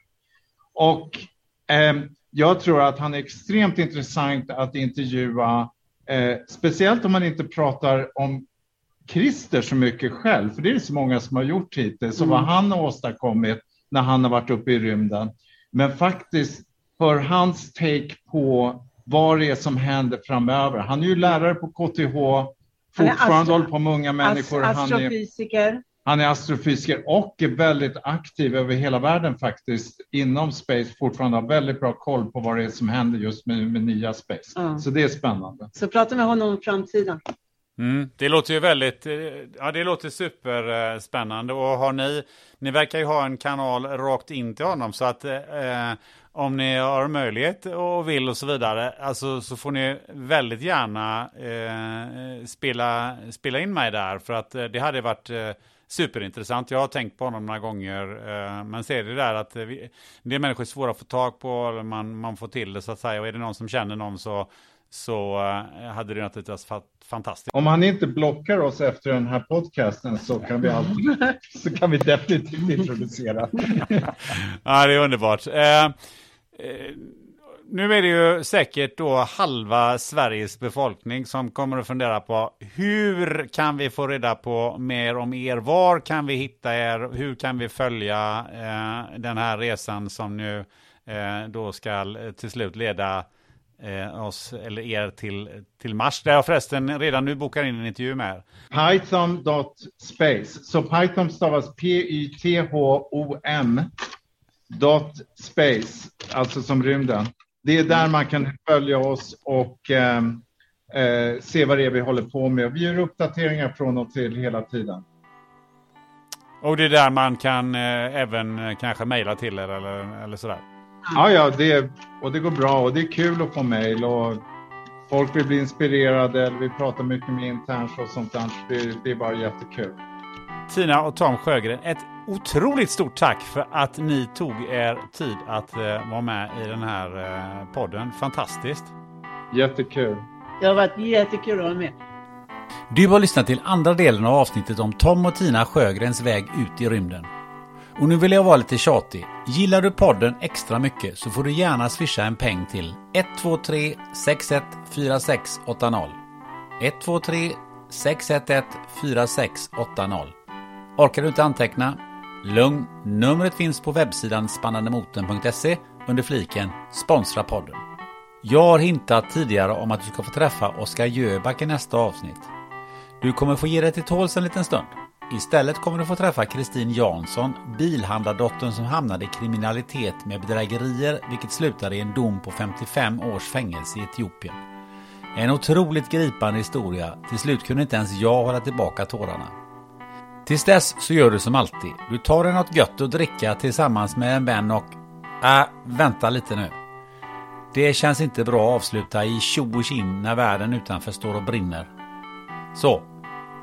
[0.75, 1.19] Och
[1.75, 1.95] eh,
[2.31, 5.71] jag tror att han är extremt intressant att intervjua,
[6.07, 8.47] eh, speciellt om man inte pratar om
[9.09, 12.41] Christer så mycket själv, för det är så många som har gjort hittills, och vad
[12.45, 13.59] han har åstadkommit
[13.91, 15.31] när han har varit uppe i rymden.
[15.71, 16.63] Men faktiskt
[16.99, 20.79] för hans take på vad det är som händer framöver.
[20.79, 22.15] Han är ju lärare på KTH,
[22.97, 24.65] fortfarande håller på med unga människor.
[24.65, 25.83] Ast- Han är, astrofysiker.
[26.05, 31.49] han är astrofysiker och är väldigt aktiv över hela världen faktiskt inom space, fortfarande har
[31.49, 34.53] väldigt bra koll på vad det är som händer just med, med nya space.
[34.55, 34.79] Ja.
[34.79, 35.71] Så det är spännande.
[35.73, 37.21] Så prata med honom om framtiden.
[37.79, 39.15] Mm, det låter ju väldigt, eh,
[39.59, 41.53] ja det låter superspännande.
[41.53, 42.23] Och har ni,
[42.59, 44.93] ni verkar ju ha en kanal rakt in till honom.
[44.93, 45.93] Så att eh,
[46.33, 51.31] om ni har möjlighet och vill och så vidare, alltså så får ni väldigt gärna
[51.39, 54.19] eh, spela, spela in mig där.
[54.19, 55.51] För att eh, det hade varit eh,
[55.89, 56.71] superintressant.
[56.71, 59.91] Jag har tänkt på honom några gånger, eh, men ser det där att eh, vi,
[60.23, 62.93] det är människor svåra att få tag på, eller man, man får till det så
[62.93, 64.51] att säga, och är det någon som känner någon så
[64.91, 67.51] så eh, hade det naturligtvis varit fantastiskt.
[67.55, 71.17] Om han inte blockar oss efter den här podcasten så kan vi, alltid,
[71.63, 73.49] så kan vi definitivt introducera.
[74.65, 75.47] Ja, det är underbart.
[75.47, 75.91] Eh, eh,
[77.69, 83.49] nu är det ju säkert då halva Sveriges befolkning som kommer att fundera på hur
[83.53, 85.57] kan vi få reda på mer om er?
[85.57, 87.11] Var kan vi hitta er?
[87.13, 90.65] Hur kan vi följa eh, den här resan som nu
[91.07, 93.25] eh, då ska till slut leda
[93.83, 96.23] eh, oss eller er till, till Mars?
[96.23, 98.43] Där jag förresten redan nu bokar in en intervju med er.
[98.71, 100.65] Python.space.
[100.65, 103.01] Så Python stavas P-Y-T-H-O-M
[104.69, 107.27] dot space, alltså som rymden.
[107.63, 110.23] Det är där man kan följa oss och eh,
[110.95, 112.73] eh, se vad det är vi håller på med.
[112.73, 115.05] Vi gör uppdateringar från och till hela tiden.
[116.63, 120.37] Och det är där man kan eh, även eh, kanske mejla till er eller, eller
[120.37, 120.76] sådär.
[121.15, 121.91] Ja, ja, det,
[122.23, 124.35] och det går bra och det är kul att få mejl och
[125.11, 128.51] folk vill bli inspirerade eller vi pratar mycket med interns och sånt där.
[128.69, 129.95] Det, det är bara jättekul.
[130.75, 135.77] Tina och Tom Sjögren, ett otroligt stort tack för att ni tog er tid att
[135.77, 138.13] eh, vara med i den här eh, podden.
[138.13, 138.85] Fantastiskt.
[139.55, 140.17] Jättekul.
[140.61, 141.93] Det har varit jättekul att vara med.
[142.91, 146.81] Du har lyssnat till andra delen av avsnittet om Tom och Tina Sjögrens väg ut
[146.81, 147.25] i rymden.
[148.01, 149.27] Och nu vill jag vara lite tjatig.
[149.47, 156.11] Gillar du podden extra mycket så får du gärna swisha en peng till 123 614680.
[156.83, 157.53] 123
[157.91, 158.67] 611
[159.01, 160.33] 4680.
[160.99, 161.99] Orkar du inte anteckna?
[162.45, 165.79] Lugn, numret finns på webbsidan spannandemoten.se
[166.09, 167.77] under fliken Sponsra podden.
[168.43, 172.41] Jag har hintat tidigare om att du ska få träffa Oskar Jöback i nästa avsnitt.
[173.23, 174.87] Du kommer få ge dig till tåls en liten stund.
[175.33, 181.53] Istället kommer du få träffa Kristin Jansson, bilhandlardottern som hamnade i kriminalitet med bedrägerier vilket
[181.53, 184.55] slutade i en dom på 55 års fängelse i Etiopien.
[185.37, 187.15] En otroligt gripande historia.
[187.29, 189.47] Till slut kunde inte ens jag hålla tillbaka tårarna.
[190.47, 191.93] Tills dess så gör du som alltid.
[192.11, 194.85] Du tar dig något gött att dricka tillsammans med en vän och...
[195.45, 196.71] Äh, vänta lite nu.
[197.75, 201.43] Det känns inte bra att avsluta i tjo och tjim när världen utanför står och
[201.43, 201.89] brinner.
[202.75, 203.03] Så,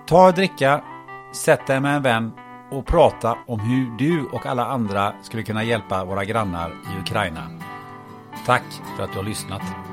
[0.05, 0.83] ta och dricka,
[1.33, 2.31] sätt dig med en vän
[2.71, 7.49] och prata om hur du och alla andra skulle kunna hjälpa våra grannar i Ukraina.
[8.45, 8.63] Tack
[8.97, 9.92] för att du har lyssnat.